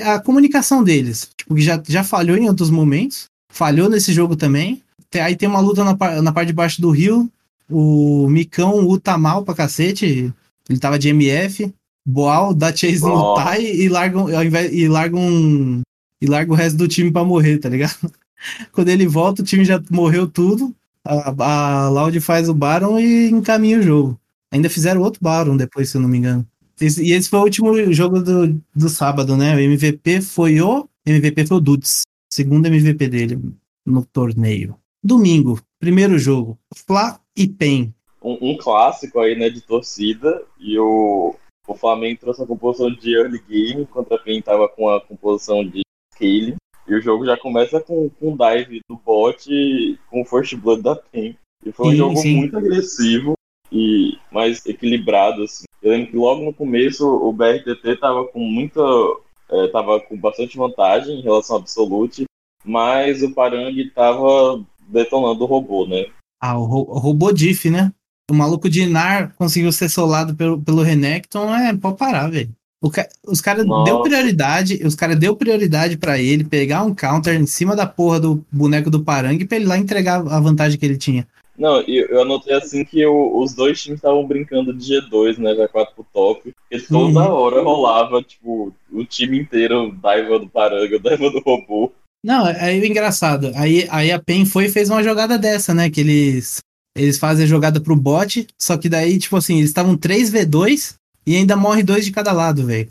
a, 0.06 0.16
a 0.16 0.20
comunicação 0.22 0.82
deles, 0.82 1.30
tipo, 1.36 1.54
que 1.54 1.60
já, 1.62 1.84
já 1.86 2.02
falhou 2.02 2.38
em 2.38 2.48
outros 2.48 2.70
momentos. 2.70 3.26
Falhou 3.52 3.90
nesse 3.90 4.14
jogo 4.14 4.38
também. 4.38 4.82
Aí 5.22 5.36
tem 5.36 5.50
uma 5.50 5.60
luta 5.60 5.84
na, 5.84 6.22
na 6.22 6.32
parte 6.32 6.48
de 6.48 6.54
baixo 6.54 6.82
do 6.82 6.90
rio. 6.90 7.30
O 7.70 8.30
Micão 8.30 8.80
luta 8.80 9.18
mal 9.18 9.44
pra 9.44 9.54
cacete. 9.54 10.34
Ele 10.70 10.80
tava 10.80 10.98
de 10.98 11.10
MF. 11.10 11.74
Boal 12.08 12.54
dá 12.54 12.74
chase 12.74 13.04
oh. 13.04 13.10
no 13.10 13.36
Tai 13.36 13.62
e 13.62 13.90
larga, 13.90 14.18
e 14.72 14.88
larga 14.88 15.18
um. 15.18 15.82
E 16.22 16.26
larga 16.26 16.54
o 16.54 16.56
resto 16.56 16.78
do 16.78 16.88
time 16.88 17.12
pra 17.12 17.26
morrer, 17.26 17.58
tá 17.58 17.68
ligado? 17.68 18.10
Quando 18.72 18.90
ele 18.90 19.08
volta, 19.08 19.42
o 19.42 19.46
time 19.46 19.66
já 19.66 19.82
morreu 19.90 20.28
tudo. 20.28 20.76
A, 21.04 21.86
a 21.86 21.90
Loud 21.90 22.20
faz 22.20 22.50
o 22.50 22.54
Baron 22.54 23.00
e 23.00 23.30
encaminha 23.30 23.80
o 23.80 23.84
jogo. 23.84 24.20
Ainda 24.52 24.70
fizeram 24.70 25.02
outro 25.02 25.22
Baron 25.22 25.58
depois, 25.58 25.90
se 25.90 25.98
eu 25.98 26.02
não 26.02 26.10
me 26.10 26.18
engano. 26.18 26.46
Esse, 26.80 27.04
e 27.04 27.12
esse 27.12 27.30
foi 27.30 27.40
o 27.40 27.44
último 27.44 27.94
jogo 27.94 28.22
do, 28.22 28.62
do 28.76 28.90
sábado, 28.90 29.36
né? 29.36 29.56
O 29.56 29.60
MVP 29.60 30.22
foi 30.22 30.62
o. 30.62 30.88
MVP 31.06 31.48
foi 31.48 31.58
o 31.58 31.62
Dudes. 31.62 32.04
Segundo 32.32 32.68
MVP 32.68 33.08
dele 33.08 33.40
no 33.86 34.06
torneio. 34.06 34.76
Domingo, 35.04 35.60
primeiro 35.80 36.20
jogo. 36.20 36.58
Fla 36.76 37.20
e 37.36 37.48
PEN. 37.48 37.94
Um, 38.22 38.52
um, 38.52 38.58
clássico 38.58 39.20
aí, 39.20 39.38
né, 39.38 39.50
de 39.50 39.62
torcida. 39.62 40.44
E 40.60 40.78
o, 40.78 41.36
o 41.68 41.76
Flamengo 41.76 42.20
trouxe 42.20 42.44
a 42.44 42.46
composição 42.46 42.94
de 42.94 43.16
early 43.16 43.42
game, 43.48 43.86
contra 43.86 44.16
a 44.16 44.20
PEN 44.20 44.42
tava 44.42 44.68
com 44.68 44.90
a 44.90 45.02
composição 45.02 45.66
de 45.66 45.82
scale. 46.14 46.56
E 46.88 46.96
o 46.96 47.02
jogo 47.02 47.26
já 47.26 47.38
começa 47.38 47.80
com, 47.82 48.10
com 48.10 48.38
dive 48.38 48.82
do 48.90 48.96
bot 48.98 50.00
com 50.10 50.22
o 50.22 50.26
first 50.26 50.56
blood 50.56 50.82
da 50.82 50.96
PEN. 50.96 51.36
E 51.66 51.72
foi 51.72 51.88
um 51.88 51.92
sim, 51.92 51.98
jogo 51.98 52.18
sim. 52.18 52.36
muito 52.36 52.58
agressivo 52.58 53.34
e 53.72 54.18
mais 54.32 54.66
equilibrado, 54.66 55.44
assim. 55.44 55.66
Eu 55.82 55.92
lembro 55.92 56.12
que 56.12 56.18
logo 56.18 56.44
no 56.44 56.54
começo 56.54 57.06
o 57.06 57.32
BRTT 57.34 57.98
tava 58.00 58.26
com 58.26 58.40
muita. 58.40 58.82
É, 59.50 59.68
tava 59.68 60.00
com 60.02 60.18
bastante 60.18 60.58
vantagem 60.58 61.20
em 61.20 61.22
relação 61.22 61.56
ao 61.56 61.62
Absolute, 61.62 62.26
mas 62.66 63.24
o 63.24 63.34
Parang 63.34 63.74
tava 63.96 64.66
detonando 64.90 65.44
o 65.44 65.48
robô, 65.48 65.86
né? 65.86 66.06
Ah, 66.42 66.58
o, 66.58 66.66
ro 66.66 66.80
o 66.90 67.00
robô 67.00 67.32
Diff, 67.32 67.70
né? 67.70 67.92
O 68.30 68.34
maluco 68.34 68.70
de 68.70 68.82
Inar 68.82 69.34
conseguiu 69.36 69.72
ser 69.72 69.88
solado 69.88 70.36
pelo, 70.36 70.62
pelo 70.62 70.82
Renekton, 70.82 71.56
é, 71.56 71.76
pode 71.76 71.98
parar, 71.98 72.30
velho. 72.30 72.54
Ca 72.92 73.08
os 73.26 73.42
caras 73.42 73.66
deu 73.86 74.02
prioridade, 74.02 74.80
os 74.86 74.96
caras 74.96 75.18
deu 75.18 75.36
prioridade 75.36 75.98
para 75.98 76.20
ele 76.20 76.44
pegar 76.44 76.84
um 76.84 76.94
counter 76.94 77.34
em 77.34 77.48
cima 77.48 77.76
da 77.76 77.88
porra 77.88 78.20
do 78.20 78.46
boneco 78.52 78.90
do 78.90 79.04
Parang 79.04 79.44
pra 79.46 79.58
ele 79.58 79.66
lá 79.66 79.78
entregar 79.78 80.20
a 80.20 80.40
vantagem 80.40 80.78
que 80.80 80.86
ele 80.86 80.98
tinha. 80.98 81.28
Não, 81.58 81.82
eu 81.82 82.22
anotei 82.22 82.54
assim 82.54 82.86
que 82.86 83.04
o, 83.04 83.40
os 83.42 83.56
dois 83.56 83.82
times 83.82 83.98
estavam 83.98 84.26
brincando 84.28 84.72
de 84.72 84.94
G2, 84.94 85.40
né? 85.40 85.56
G4 85.56 85.88
pro 85.96 86.06
top. 86.14 86.54
E 86.70 86.80
toda 86.80 87.20
uhum. 87.20 87.32
hora 87.32 87.64
rolava, 87.64 88.22
tipo, 88.22 88.72
o 88.92 89.04
time 89.04 89.40
inteiro, 89.40 89.92
Daiva 90.00 90.38
do 90.38 90.48
Paranga, 90.48 91.00
Daiva 91.00 91.32
do 91.32 91.40
robô. 91.40 91.92
Não, 92.24 92.48
é, 92.48 92.78
é 92.78 92.86
engraçado. 92.86 93.52
Aí, 93.56 93.88
aí 93.90 94.12
a 94.12 94.22
PEN 94.22 94.46
foi 94.46 94.66
e 94.66 94.70
fez 94.70 94.88
uma 94.90 95.02
jogada 95.02 95.36
dessa, 95.36 95.74
né? 95.74 95.90
Que 95.90 96.02
eles, 96.02 96.60
eles 96.96 97.18
fazem 97.18 97.46
a 97.46 97.48
jogada 97.48 97.82
pro 97.82 97.96
bot, 97.96 98.46
só 98.62 98.78
que 98.78 98.88
daí, 98.88 99.18
tipo 99.18 99.36
assim, 99.36 99.58
eles 99.58 99.70
estavam 99.70 99.98
3v2 99.98 100.94
e 101.28 101.36
ainda 101.36 101.58
morre 101.58 101.84
dois 101.84 102.06
de 102.06 102.12
cada 102.14 102.32
lado, 102.32 102.66
velho. 102.66 102.88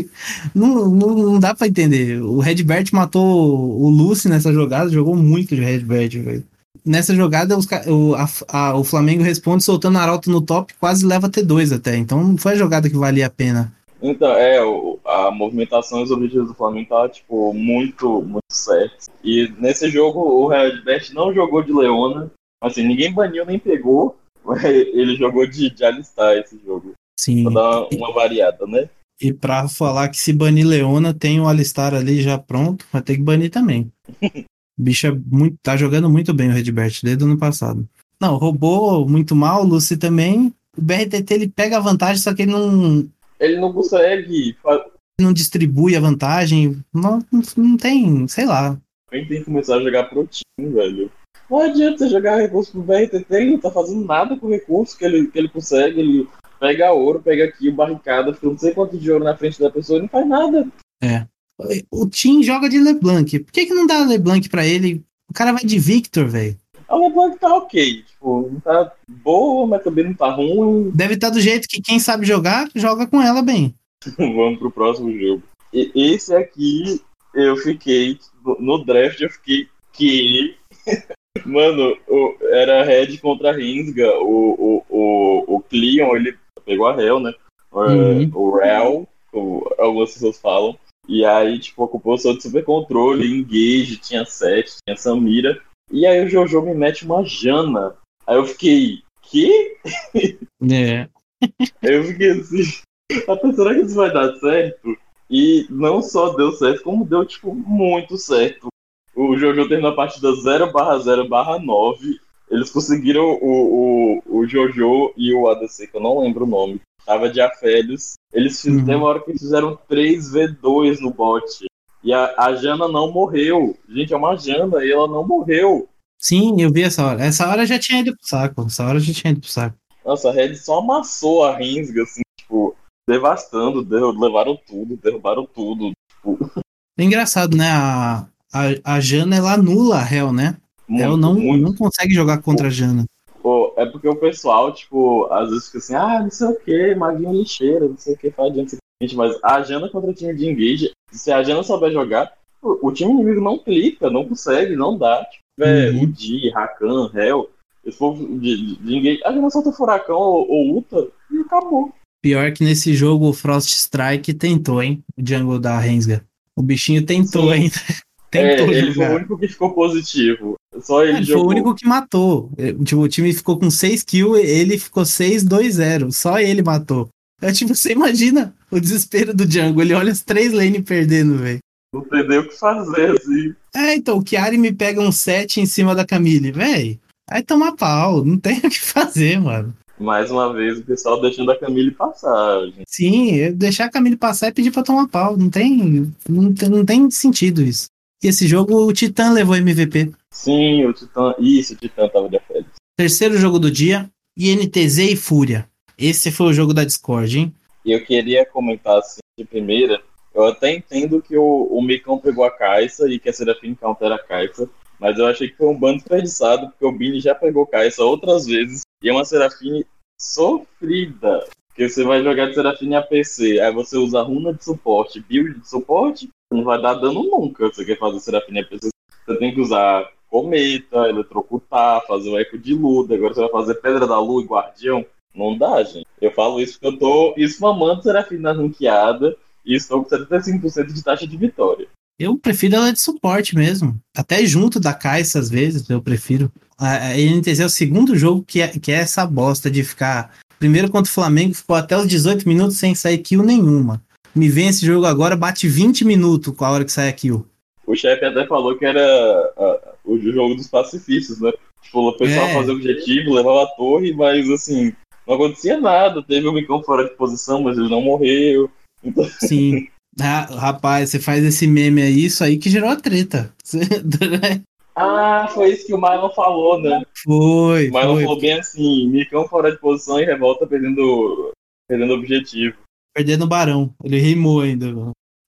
não, 0.54 0.88
não, 0.88 1.14
não, 1.14 1.38
dá 1.38 1.54
pra 1.54 1.68
entender. 1.68 2.18
O 2.22 2.38
Redbert 2.38 2.86
matou 2.94 3.22
o 3.22 3.90
Lucy 3.90 4.26
nessa 4.26 4.50
jogada, 4.54 4.88
jogou 4.88 5.14
muito 5.14 5.54
de 5.54 5.60
Redbert, 5.60 6.18
velho. 6.22 6.44
Nessa 6.82 7.14
jogada, 7.14 7.58
os, 7.58 7.66
o, 7.86 8.14
a, 8.14 8.26
a, 8.48 8.74
o 8.74 8.84
Flamengo 8.84 9.22
responde 9.22 9.62
soltando 9.62 9.98
Arauto 9.98 10.30
no 10.30 10.40
top, 10.40 10.72
quase 10.80 11.04
leva 11.04 11.28
T2 11.28 11.76
até. 11.76 11.94
Então 11.94 12.24
não 12.24 12.38
foi 12.38 12.52
a 12.52 12.56
jogada 12.56 12.88
que 12.88 12.96
valia 12.96 13.26
a 13.26 13.30
pena. 13.30 13.70
Então, 14.00 14.32
é, 14.32 14.58
a 15.04 15.30
movimentação 15.30 16.00
e 16.00 16.04
os 16.04 16.10
objetivos 16.10 16.48
do 16.48 16.54
Flamengo 16.54 16.88
tá, 16.88 17.08
tipo, 17.10 17.52
muito, 17.52 18.22
muito 18.22 18.44
certo. 18.50 19.10
E 19.22 19.52
nesse 19.58 19.90
jogo, 19.90 20.20
o 20.20 20.48
Redbert 20.48 21.12
não 21.12 21.34
jogou 21.34 21.62
de 21.62 21.72
Leona. 21.72 22.30
Assim, 22.62 22.82
ninguém 22.82 23.12
baniu 23.12 23.44
nem 23.44 23.58
pegou. 23.58 24.16
Ele 24.64 25.16
jogou 25.16 25.46
de, 25.46 25.68
de 25.68 25.84
Alistar 25.84 26.34
esse 26.38 26.58
jogo. 26.64 26.94
Sim. 27.18 27.44
Pra 27.44 27.52
dar 27.52 27.88
uma 27.92 28.12
variada, 28.12 28.66
né? 28.66 28.88
E 29.20 29.32
pra 29.32 29.68
falar 29.68 30.08
que 30.08 30.16
se 30.16 30.32
banir 30.32 30.66
Leona, 30.66 31.14
tem 31.14 31.40
o 31.40 31.46
Alistar 31.46 31.94
ali 31.94 32.20
já 32.20 32.36
pronto, 32.36 32.84
vai 32.92 33.00
ter 33.00 33.16
que 33.16 33.22
banir 33.22 33.50
também. 33.50 33.90
o 34.20 34.44
bicho 34.78 35.06
é 35.06 35.12
muito, 35.12 35.56
tá 35.62 35.76
jogando 35.76 36.10
muito 36.10 36.34
bem 36.34 36.48
o 36.48 36.52
Redbert 36.52 37.00
desde 37.02 37.22
o 37.22 37.26
ano 37.26 37.38
passado. 37.38 37.88
Não, 38.20 38.36
roubou 38.36 39.08
muito 39.08 39.34
mal, 39.34 39.62
o 39.62 39.66
Lucy 39.66 39.96
também. 39.96 40.52
O 40.76 40.82
BRTT 40.82 41.34
ele 41.34 41.48
pega 41.48 41.76
a 41.76 41.80
vantagem, 41.80 42.22
só 42.22 42.34
que 42.34 42.42
ele 42.42 42.52
não. 42.52 43.08
Ele 43.38 43.58
não 43.58 43.72
consegue. 43.72 44.56
Não 45.20 45.32
distribui 45.32 45.94
a 45.94 46.00
vantagem. 46.00 46.82
Não, 46.92 47.24
não 47.56 47.76
tem, 47.76 48.26
sei 48.26 48.46
lá. 48.46 48.76
Quem 49.10 49.26
tem 49.26 49.38
que 49.38 49.44
começar 49.44 49.76
a 49.76 49.82
jogar 49.82 50.04
pro 50.04 50.26
time, 50.26 50.70
velho. 50.70 51.10
Não 51.48 51.58
adianta 51.60 51.98
você 51.98 52.08
jogar 52.08 52.36
recurso 52.36 52.72
pro 52.72 52.82
BRTT, 52.82 53.26
ele 53.30 53.52
não 53.52 53.58
tá 53.58 53.70
fazendo 53.70 54.04
nada 54.04 54.36
com 54.36 54.46
o 54.46 54.50
recurso 54.50 54.96
que 54.96 55.04
ele, 55.04 55.28
que 55.28 55.38
ele 55.38 55.48
consegue. 55.48 56.00
Ele 56.00 56.28
pega 56.64 56.92
ouro, 56.92 57.20
pega 57.20 57.44
aqui 57.44 57.68
o 57.68 57.74
barricada, 57.74 58.32
fica 58.32 58.46
não 58.46 58.56
sei 58.56 58.72
quanto 58.72 58.96
de 58.96 59.12
ouro 59.12 59.22
na 59.22 59.36
frente 59.36 59.60
da 59.60 59.70
pessoa 59.70 59.98
e 59.98 60.02
não 60.02 60.08
faz 60.08 60.26
nada. 60.26 60.66
É. 61.02 61.26
O 61.90 62.08
Tim 62.08 62.42
joga 62.42 62.70
de 62.70 62.80
LeBlanc. 62.80 63.38
Por 63.40 63.52
que, 63.52 63.66
que 63.66 63.74
não 63.74 63.86
dá 63.86 64.02
LeBlanc 64.04 64.48
pra 64.48 64.66
ele? 64.66 65.04
O 65.30 65.34
cara 65.34 65.52
vai 65.52 65.62
de 65.62 65.78
Victor, 65.78 66.26
velho. 66.26 66.56
A 66.88 66.96
LeBlanc 66.96 67.38
tá 67.38 67.54
ok. 67.54 68.02
Tipo, 68.02 68.48
não 68.50 68.60
tá 68.60 68.92
boa, 69.06 69.66
mas 69.66 69.82
também 69.82 70.04
não 70.06 70.14
tá 70.14 70.30
ruim. 70.30 70.90
Deve 70.96 71.14
estar 71.14 71.28
tá 71.28 71.34
do 71.34 71.40
jeito 71.40 71.68
que 71.68 71.82
quem 71.82 71.98
sabe 71.98 72.24
jogar, 72.24 72.66
joga 72.74 73.06
com 73.06 73.20
ela 73.20 73.42
bem. 73.42 73.74
Vamos 74.16 74.58
pro 74.58 74.70
próximo 74.70 75.12
jogo. 75.18 75.42
E 75.72 75.90
esse 75.94 76.34
aqui, 76.34 77.00
eu 77.34 77.56
fiquei. 77.58 78.18
No 78.58 78.82
draft, 78.84 79.20
eu 79.20 79.28
fiquei. 79.28 79.68
Que. 79.92 80.56
Mano, 81.44 81.96
o, 82.08 82.36
era 82.52 82.84
Red 82.84 83.18
contra 83.18 83.52
Rinsga. 83.52 84.18
O, 84.20 84.54
o, 84.54 84.84
o, 84.88 85.56
o 85.56 85.60
Cleon, 85.60 86.16
ele 86.16 86.36
pegou 86.64 86.86
a 86.86 87.00
Hell, 87.00 87.20
né? 87.20 87.32
Uhum. 87.72 88.30
O 88.34 88.56
Rel, 88.56 89.08
como 89.30 89.68
algumas 89.78 90.12
pessoas 90.12 90.38
falam. 90.38 90.78
E 91.08 91.24
aí, 91.24 91.58
tipo, 91.58 91.82
ocupou 91.82 92.16
só 92.16 92.32
de 92.32 92.42
super 92.42 92.64
controle, 92.64 93.26
engage, 93.26 93.98
tinha 93.98 94.24
set, 94.24 94.76
tinha 94.86 94.96
Samira. 94.96 95.60
E 95.90 96.06
aí 96.06 96.24
o 96.24 96.28
Jojo 96.28 96.62
me 96.62 96.74
mete 96.74 97.04
uma 97.04 97.24
Jana. 97.24 97.94
Aí 98.26 98.36
eu 98.36 98.46
fiquei, 98.46 99.02
que? 99.22 99.76
É. 100.70 101.08
eu 101.82 102.04
fiquei 102.04 102.30
assim, 102.30 102.62
tá 103.26 103.36
pensando 103.36 103.74
que 103.74 103.80
isso 103.80 103.94
vai 103.94 104.12
dar 104.12 104.34
certo? 104.36 104.96
E 105.28 105.66
não 105.68 106.00
só 106.00 106.34
deu 106.34 106.52
certo, 106.52 106.82
como 106.82 107.04
deu, 107.04 107.26
tipo, 107.26 107.54
muito 107.54 108.16
certo. 108.16 108.68
O 109.14 109.36
Jojo 109.36 109.68
terminou 109.68 109.92
a 109.92 109.96
partida 109.96 110.34
0 110.34 110.72
barra 110.72 110.98
0 110.98 111.28
barra 111.28 111.58
9 111.58 112.18
eles 112.54 112.70
conseguiram 112.70 113.36
o, 113.42 114.22
o, 114.28 114.38
o 114.38 114.46
Jojo 114.46 115.12
e 115.16 115.34
o 115.34 115.48
ADC, 115.48 115.88
que 115.88 115.96
eu 115.96 116.00
não 116.00 116.20
lembro 116.20 116.44
o 116.44 116.48
nome. 116.48 116.80
Tava 117.04 117.28
de 117.28 117.40
afélios. 117.40 118.14
Eles 118.32 118.60
fizeram, 118.60 118.94
uhum. 118.94 118.96
uma 118.96 119.08
hora 119.08 119.20
que 119.20 119.30
eles 119.32 119.42
fizeram 119.42 119.78
3v2 119.90 121.00
no 121.00 121.10
bot. 121.10 121.66
E 122.02 122.12
a, 122.12 122.32
a 122.38 122.54
Jana 122.54 122.86
não 122.86 123.10
morreu. 123.10 123.76
Gente, 123.88 124.14
é 124.14 124.16
uma 124.16 124.36
Jana 124.36 124.84
e 124.84 124.92
ela 124.92 125.08
não 125.08 125.26
morreu. 125.26 125.88
Sim, 126.16 126.60
eu 126.60 126.72
vi 126.72 126.84
essa 126.84 127.04
hora. 127.04 127.24
Essa 127.24 127.48
hora 127.48 127.66
já 127.66 127.78
tinha 127.78 128.00
ido 128.00 128.16
pro 128.16 128.26
saco. 128.26 128.66
Essa 128.66 128.84
hora 128.84 129.00
já 129.00 129.12
tinha 129.12 129.32
ido 129.32 129.40
pro 129.40 129.50
saco. 129.50 129.76
Nossa, 130.04 130.30
a 130.30 130.32
Red 130.32 130.54
só 130.54 130.78
amassou 130.78 131.44
a 131.44 131.56
Rinsga, 131.56 132.02
assim, 132.04 132.22
tipo. 132.38 132.76
devastando, 133.08 133.86
levaram 134.20 134.56
tudo, 134.66 134.96
derrubaram 134.96 135.44
tudo. 135.44 135.90
Tipo. 136.08 136.38
É 136.96 137.02
engraçado, 137.02 137.56
né? 137.56 137.68
A, 137.68 138.26
a, 138.52 138.94
a 138.96 139.00
Jana 139.00 139.36
ela 139.36 139.54
anula 139.54 139.98
a 139.98 140.14
Hell, 140.14 140.32
né? 140.32 140.56
Muito, 140.94 141.04
Hell 141.04 141.16
não, 141.16 141.34
não 141.34 141.74
consegue 141.74 142.14
jogar 142.14 142.40
contra 142.40 142.68
a 142.68 142.70
Jana. 142.70 143.04
Pô, 143.42 143.74
é 143.76 143.84
porque 143.84 144.08
o 144.08 144.16
pessoal, 144.16 144.72
tipo, 144.72 145.26
às 145.30 145.50
vezes 145.50 145.66
fica 145.66 145.78
assim, 145.78 145.94
ah, 145.94 146.20
não 146.22 146.30
sei 146.30 146.48
o 146.48 146.54
que, 146.54 146.94
maguinho 146.94 147.32
lixeira, 147.32 147.86
não 147.86 147.96
sei 147.98 148.14
o 148.14 148.16
que, 148.16 148.30
faz 148.30 148.50
adiante. 148.50 148.76
Mas 149.14 149.38
a 149.42 149.62
Jana 149.62 149.88
contra 149.90 150.10
o 150.10 150.14
time 150.14 150.34
de 150.34 150.48
engage, 150.48 150.92
se 151.12 151.30
a 151.30 151.42
Jana 151.42 151.62
souber 151.62 151.92
jogar, 151.92 152.32
o 152.62 152.90
time 152.90 153.12
inimigo 153.12 153.40
não 153.40 153.58
clica, 153.58 154.08
não 154.08 154.24
consegue, 154.24 154.74
não 154.74 154.96
dá. 154.96 155.24
Tipo, 155.24 155.68
é, 155.68 155.90
uhum. 155.90 156.02
o 156.04 156.06
Di, 156.06 156.48
Rakan, 156.50 157.10
Hell, 157.14 157.50
esse 157.84 157.98
povo 157.98 158.26
de, 158.38 158.56
de, 158.56 158.76
de 158.76 158.96
engage, 158.96 159.20
a 159.24 159.32
Jana 159.32 159.50
solta 159.50 159.72
furacão 159.72 160.16
ou, 160.16 160.50
ou 160.50 160.78
Uta 160.78 161.06
e 161.30 161.40
acabou. 161.40 161.92
Pior 162.22 162.50
que 162.52 162.64
nesse 162.64 162.94
jogo 162.94 163.28
o 163.28 163.34
Frost 163.34 163.74
Strike 163.74 164.32
tentou, 164.32 164.82
hein? 164.82 165.02
O 165.18 165.22
jungle 165.22 165.58
da 165.58 165.78
Rensga. 165.78 166.24
O 166.56 166.62
bichinho 166.62 167.04
tentou 167.04 167.42
Sim. 167.42 167.52
ainda. 167.52 167.76
tentou 168.34 168.74
é, 168.74 168.78
ele 168.78 168.92
jogar. 168.92 169.06
foi 169.06 169.14
o 169.14 169.16
único 169.16 169.38
que 169.38 169.48
ficou 169.48 169.74
positivo. 169.74 170.54
Só 170.80 171.04
ele, 171.04 171.18
ele 171.18 171.26
foi 171.26 171.36
o 171.36 171.46
único 171.46 171.74
que 171.74 171.86
matou. 171.86 172.50
É, 172.58 172.72
tipo, 172.72 173.00
o 173.00 173.08
time 173.08 173.32
ficou 173.32 173.58
com 173.58 173.70
6 173.70 174.02
kills, 174.02 174.44
ele 174.44 174.78
ficou 174.78 175.04
6-2-0. 175.04 176.10
Só 176.12 176.38
ele 176.38 176.62
matou. 176.62 177.08
É 177.40 177.52
tipo, 177.52 177.74
você 177.74 177.92
imagina 177.92 178.54
o 178.70 178.80
desespero 178.80 179.34
do 179.34 179.46
Django. 179.46 179.80
Ele 179.80 179.94
olha 179.94 180.10
as 180.10 180.22
três 180.22 180.52
lanes 180.52 180.82
perdendo, 180.82 181.38
velho. 181.38 181.58
Não 181.94 182.02
tem 182.02 182.26
nem 182.26 182.38
o 182.38 182.48
que 182.48 182.58
fazer, 182.58 183.12
assim. 183.12 183.54
É, 183.74 183.94
então, 183.94 184.18
o 184.18 184.24
Chiari 184.26 184.58
me 184.58 184.72
pega 184.72 185.00
um 185.00 185.12
7 185.12 185.60
em 185.60 185.66
cima 185.66 185.94
da 185.94 186.04
Camille, 186.04 186.50
velho. 186.50 186.98
Aí 187.30 187.42
toma 187.42 187.76
pau, 187.76 188.24
não 188.24 188.38
tem 188.38 188.58
o 188.58 188.68
que 188.68 188.80
fazer, 188.80 189.40
mano. 189.40 189.74
Mais 189.98 190.30
uma 190.30 190.52
vez, 190.52 190.78
o 190.78 190.82
pessoal 190.82 191.20
deixando 191.20 191.50
a 191.52 191.58
Camille 191.58 191.92
passar. 191.92 192.66
Gente. 192.66 192.82
Sim, 192.88 193.52
deixar 193.52 193.84
a 193.84 193.90
Camille 193.90 194.16
passar 194.16 194.48
é 194.48 194.52
pedir 194.52 194.72
pra 194.72 194.82
tomar 194.82 195.06
pau. 195.06 195.36
Não 195.36 195.48
tem, 195.48 196.12
não 196.28 196.52
tem, 196.52 196.68
não 196.68 196.84
tem 196.84 197.10
sentido 197.10 197.62
isso. 197.62 197.86
E 198.24 198.28
esse 198.28 198.48
jogo, 198.48 198.86
o 198.86 198.90
Titã 198.90 199.30
levou 199.30 199.54
MVP. 199.54 200.10
Sim, 200.30 200.86
o 200.86 200.94
Titã. 200.94 201.34
Isso, 201.38 201.74
o 201.74 201.76
Titã 201.76 202.08
tava 202.08 202.26
de 202.26 202.38
férias. 202.38 202.64
Terceiro 202.96 203.36
jogo 203.36 203.58
do 203.58 203.70
dia, 203.70 204.10
INTZ 204.34 204.98
e 205.00 205.14
Fúria. 205.14 205.68
Esse 205.98 206.32
foi 206.32 206.46
o 206.46 206.52
jogo 206.54 206.72
da 206.72 206.84
Discord, 206.84 207.38
hein? 207.38 207.54
Eu 207.84 208.02
queria 208.02 208.46
comentar 208.46 208.96
assim, 208.96 209.20
de 209.38 209.44
primeira. 209.44 210.00
Eu 210.34 210.46
até 210.46 210.72
entendo 210.72 211.20
que 211.20 211.36
o, 211.36 211.68
o 211.70 211.82
Micão 211.82 212.18
pegou 212.18 212.46
a 212.46 212.50
Caixa 212.50 213.06
e 213.06 213.18
que 213.18 213.28
a 213.28 213.32
Serafim 213.32 213.74
counter 213.74 214.10
a 214.10 214.18
Caixa. 214.18 214.70
Mas 214.98 215.18
eu 215.18 215.26
achei 215.26 215.50
que 215.50 215.58
foi 215.58 215.66
um 215.66 215.78
bando 215.78 215.98
desperdiçado, 215.98 216.68
porque 216.68 216.86
o 216.86 216.92
Bini 216.92 217.20
já 217.20 217.34
pegou 217.34 217.66
Caixa 217.66 218.02
outras 218.02 218.46
vezes. 218.46 218.80
E 219.02 219.10
é 219.10 219.12
uma 219.12 219.26
Serafine 219.26 219.84
sofrida. 220.18 221.46
Porque 221.68 221.90
você 221.90 222.02
vai 222.02 222.22
jogar 222.24 222.46
de 222.46 222.54
Serafine 222.54 222.94
APC, 222.94 223.60
aí 223.60 223.70
você 223.70 223.98
usa 223.98 224.22
runa 224.22 224.54
de 224.54 224.64
suporte, 224.64 225.20
build 225.20 225.60
de 225.60 225.68
suporte, 225.68 226.30
não 226.54 226.64
vai 226.64 226.80
dar 226.80 226.94
dano 226.94 227.22
nunca. 227.22 227.66
Você 227.66 227.84
quer 227.84 227.98
fazer 227.98 228.20
Serafine 228.20 228.60
APC, 228.60 228.88
você 229.26 229.38
tem 229.38 229.54
que 229.54 229.60
usar 229.60 230.08
Cometa, 230.28 231.08
Eletrocutar, 231.08 232.04
fazer 232.06 232.30
o 232.30 232.38
Eco 232.38 232.58
de 232.58 232.74
Luda. 232.74 233.14
Agora 233.14 233.34
você 233.34 233.40
vai 233.40 233.50
fazer 233.50 233.74
Pedra 233.76 234.06
da 234.06 234.18
Lua 234.18 234.42
e 234.42 234.46
Guardião. 234.46 235.04
Não 235.34 235.56
dá, 235.56 235.82
gente. 235.82 236.06
Eu 236.20 236.32
falo 236.32 236.60
isso 236.60 236.74
porque 236.74 236.94
eu 236.94 236.98
tô 236.98 237.34
esmamando 237.36 238.02
Serafine 238.02 238.40
na 238.40 238.52
ranqueada 238.52 239.36
e 239.64 239.74
estou 239.74 240.04
com 240.04 240.10
75% 240.10 240.92
de 240.92 241.02
taxa 241.02 241.26
de 241.26 241.36
vitória. 241.36 241.88
Eu 242.18 242.38
prefiro 242.38 242.76
ela 242.76 242.92
de 242.92 243.00
suporte 243.00 243.56
mesmo. 243.56 243.98
Até 244.16 244.44
junto 244.46 244.78
da 244.78 244.94
Caixa, 244.94 245.38
às 245.38 245.50
vezes, 245.50 245.88
eu 245.90 246.00
prefiro. 246.00 246.50
A 246.78 247.14
NTZ 247.14 247.60
é 247.60 247.66
o 247.66 247.70
segundo 247.70 248.16
jogo 248.16 248.44
que 248.46 248.60
é, 248.60 248.68
que 248.68 248.92
é 248.92 248.96
essa 248.96 249.26
bosta 249.26 249.70
de 249.70 249.82
ficar. 249.82 250.32
Primeiro 250.58 250.90
contra 250.90 251.10
o 251.10 251.14
Flamengo, 251.14 251.54
ficou 251.54 251.74
até 251.74 251.96
os 251.96 252.06
18 252.06 252.48
minutos 252.48 252.76
sem 252.76 252.94
sair 252.94 253.18
kill 253.18 253.42
nenhuma. 253.42 254.02
Me 254.34 254.48
vem 254.48 254.68
esse 254.68 254.84
jogo 254.84 255.06
agora, 255.06 255.36
bate 255.36 255.68
20 255.68 256.04
minutos 256.04 256.54
com 256.54 256.64
a 256.64 256.70
hora 256.70 256.84
que 256.84 256.92
sai 256.92 257.08
a 257.08 257.12
kill. 257.12 257.46
O 257.86 257.94
chefe 257.94 258.24
até 258.24 258.46
falou 258.46 258.76
que 258.76 258.84
era 258.84 259.52
o 260.04 260.18
jogo 260.18 260.54
dos 260.54 260.68
pacifistas, 260.68 261.40
né? 261.40 261.52
Tipo, 261.82 262.08
o 262.08 262.16
pessoal 262.16 262.46
é. 262.46 262.54
fazia 262.54 262.72
o 262.72 262.76
objetivo, 262.76 263.34
levava 263.34 263.64
a 263.64 263.66
torre, 263.76 264.12
mas 264.14 264.50
assim, 264.50 264.92
não 265.26 265.34
acontecia 265.34 265.78
nada. 265.78 266.22
Teve 266.22 266.48
o 266.48 266.52
Micão 266.52 266.82
fora 266.82 267.04
de 267.04 267.14
posição, 267.14 267.62
mas 267.62 267.78
ele 267.78 267.88
não 267.88 268.00
morreu. 268.00 268.70
Então... 269.02 269.24
Sim. 269.40 269.88
Ah, 270.20 270.46
rapaz, 270.58 271.10
você 271.10 271.18
faz 271.18 271.44
esse 271.44 271.66
meme 271.66 272.00
aí, 272.00 272.26
isso 272.26 272.44
aí 272.44 272.56
que 272.56 272.70
gerou 272.70 272.88
a 272.88 272.96
treta. 272.96 273.52
ah, 274.94 275.48
foi 275.52 275.72
isso 275.72 275.86
que 275.86 275.94
o 275.94 275.98
Marlon 275.98 276.30
falou, 276.30 276.80
né? 276.80 277.02
Foi. 277.24 277.88
O 277.88 277.92
Marlon 277.92 278.14
foi. 278.14 278.22
falou 278.24 278.40
bem 278.40 278.52
assim: 278.54 279.08
Micão 279.08 279.48
fora 279.48 279.72
de 279.72 279.78
posição 279.78 280.20
e 280.20 280.24
revolta 280.24 280.66
perdendo, 280.66 281.50
perdendo 281.88 282.14
objetivo. 282.14 282.76
Perdendo 283.14 283.44
o 283.44 283.48
barão. 283.48 283.94
Ele 284.02 284.18
rimou 284.18 284.60
ainda. 284.60 284.92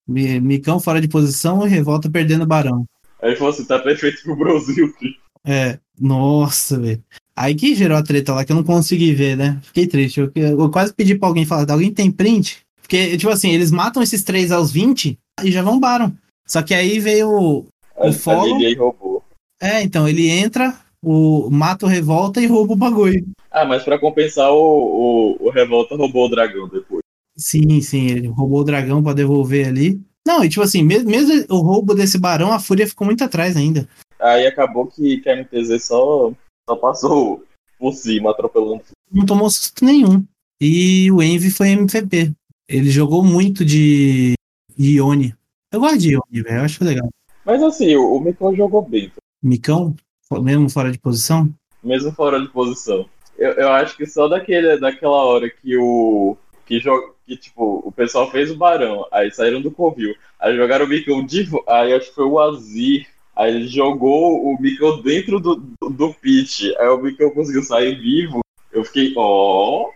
Micão 0.08 0.78
fora 0.78 1.00
de 1.00 1.08
posição 1.08 1.66
e 1.66 1.70
revolta 1.70 2.08
perdendo 2.08 2.44
o 2.44 2.46
barão. 2.46 2.84
Aí 3.20 3.30
ele 3.30 3.36
falou 3.36 3.52
assim: 3.52 3.64
tá 3.64 3.78
perfeito 3.78 4.22
pro 4.22 4.36
Brasil, 4.36 4.92
filho. 4.98 5.14
É, 5.44 5.78
nossa, 6.00 6.78
velho. 6.78 7.02
Aí 7.34 7.54
que 7.54 7.74
gerou 7.74 7.98
a 7.98 8.02
treta 8.02 8.34
lá 8.34 8.44
que 8.44 8.52
eu 8.52 8.56
não 8.56 8.64
consegui 8.64 9.12
ver, 9.14 9.36
né? 9.36 9.58
Fiquei 9.62 9.86
triste. 9.86 10.20
Eu, 10.20 10.32
eu 10.34 10.70
quase 10.70 10.94
pedi 10.94 11.16
pra 11.16 11.28
alguém 11.28 11.44
falar: 11.44 11.70
alguém 11.70 11.92
tem 11.92 12.10
print? 12.10 12.64
Porque, 12.80 13.16
tipo 13.16 13.30
assim, 13.30 13.50
eles 13.50 13.72
matam 13.72 14.00
esses 14.00 14.22
três 14.22 14.52
aos 14.52 14.70
20 14.70 15.18
e 15.42 15.50
já 15.50 15.60
vambaram. 15.60 16.16
Só 16.46 16.62
que 16.62 16.72
aí 16.72 17.00
veio 17.00 17.28
o, 17.28 17.66
o 17.96 18.12
follow. 18.12 18.58
roubou. 18.78 19.24
É, 19.60 19.82
então, 19.82 20.08
ele 20.08 20.28
entra, 20.28 20.72
o 21.02 21.50
mata 21.50 21.84
o 21.84 21.88
Revolta 21.88 22.40
e 22.40 22.46
rouba 22.46 22.74
o 22.74 22.76
bagulho. 22.76 23.26
Ah, 23.50 23.64
mas 23.64 23.82
para 23.82 23.98
compensar, 23.98 24.52
o, 24.52 25.36
o, 25.40 25.46
o, 25.46 25.50
Revolta 25.50 25.96
roubou 25.96 26.26
o 26.26 26.28
dragão 26.28 26.68
depois. 26.68 26.95
Sim, 27.36 27.80
sim, 27.80 28.06
ele 28.06 28.28
roubou 28.28 28.60
o 28.60 28.64
dragão 28.64 29.02
para 29.02 29.14
devolver 29.14 29.68
ali. 29.68 30.00
Não, 30.26 30.44
e 30.44 30.48
tipo 30.48 30.62
assim, 30.62 30.82
mesmo, 30.82 31.08
mesmo 31.08 31.44
o 31.50 31.58
roubo 31.58 31.94
desse 31.94 32.18
barão, 32.18 32.52
a 32.52 32.58
Fúria 32.58 32.86
ficou 32.86 33.06
muito 33.06 33.22
atrás 33.22 33.56
ainda. 33.56 33.88
Aí 34.18 34.46
acabou 34.46 34.86
que, 34.86 35.18
que 35.18 35.28
a 35.28 35.36
MTZ 35.36 35.84
só, 35.84 36.32
só 36.68 36.76
passou 36.76 37.44
por 37.78 37.92
cima, 37.92 38.30
atropelando. 38.30 38.82
Não 39.12 39.24
tomou 39.24 39.48
susto 39.50 39.84
nenhum. 39.84 40.24
E 40.60 41.10
o 41.12 41.22
Envy 41.22 41.50
foi 41.50 41.68
MVP. 41.68 42.32
Ele 42.68 42.90
jogou 42.90 43.22
muito 43.22 43.64
de 43.64 44.34
Ione. 44.78 45.34
Eu 45.72 45.80
gosto 45.80 45.98
de 45.98 46.12
Ione, 46.12 46.42
velho. 46.42 46.58
Eu 46.58 46.64
acho 46.64 46.84
legal. 46.84 47.08
Mas 47.44 47.62
assim, 47.62 47.94
o, 47.94 48.18
Micão 48.18 48.54
jogou 48.54 48.82
bem. 48.82 49.12
Micão? 49.42 49.94
Mesmo 50.42 50.68
fora 50.68 50.90
de 50.90 50.98
posição? 50.98 51.48
Mesmo 51.82 52.10
fora 52.10 52.40
de 52.40 52.48
posição. 52.48 53.08
Eu, 53.38 53.52
eu 53.52 53.68
acho 53.70 53.96
que 53.96 54.06
só 54.06 54.26
daquele, 54.26 54.78
daquela 54.78 55.24
hora 55.24 55.48
que 55.48 55.76
o. 55.76 56.36
Que, 56.64 56.80
joga, 56.80 57.12
que 57.26 57.36
tipo, 57.36 57.82
o 57.84 57.90
pessoal 57.90 58.30
fez 58.30 58.50
o 58.50 58.56
Barão, 58.56 59.06
aí 59.12 59.30
saíram 59.32 59.60
do 59.60 59.70
Covil, 59.70 60.14
aí 60.38 60.56
jogaram 60.56 60.86
o 60.86 60.88
Micão 60.88 61.24
de. 61.24 61.48
Aí 61.68 61.92
acho 61.92 62.08
que 62.08 62.14
foi 62.14 62.24
o 62.24 62.38
Azir. 62.38 63.06
Aí 63.34 63.54
ele 63.54 63.68
jogou 63.68 64.42
o 64.46 64.58
Micão 64.58 65.02
dentro 65.02 65.38
do, 65.38 65.56
do, 65.56 65.90
do 65.90 66.14
pitch. 66.14 66.72
Aí 66.78 66.88
o 66.88 67.02
Micão 67.02 67.30
conseguiu 67.30 67.62
sair 67.62 67.94
vivo. 68.00 68.40
Eu 68.72 68.82
fiquei, 68.82 69.12
ó. 69.14 69.90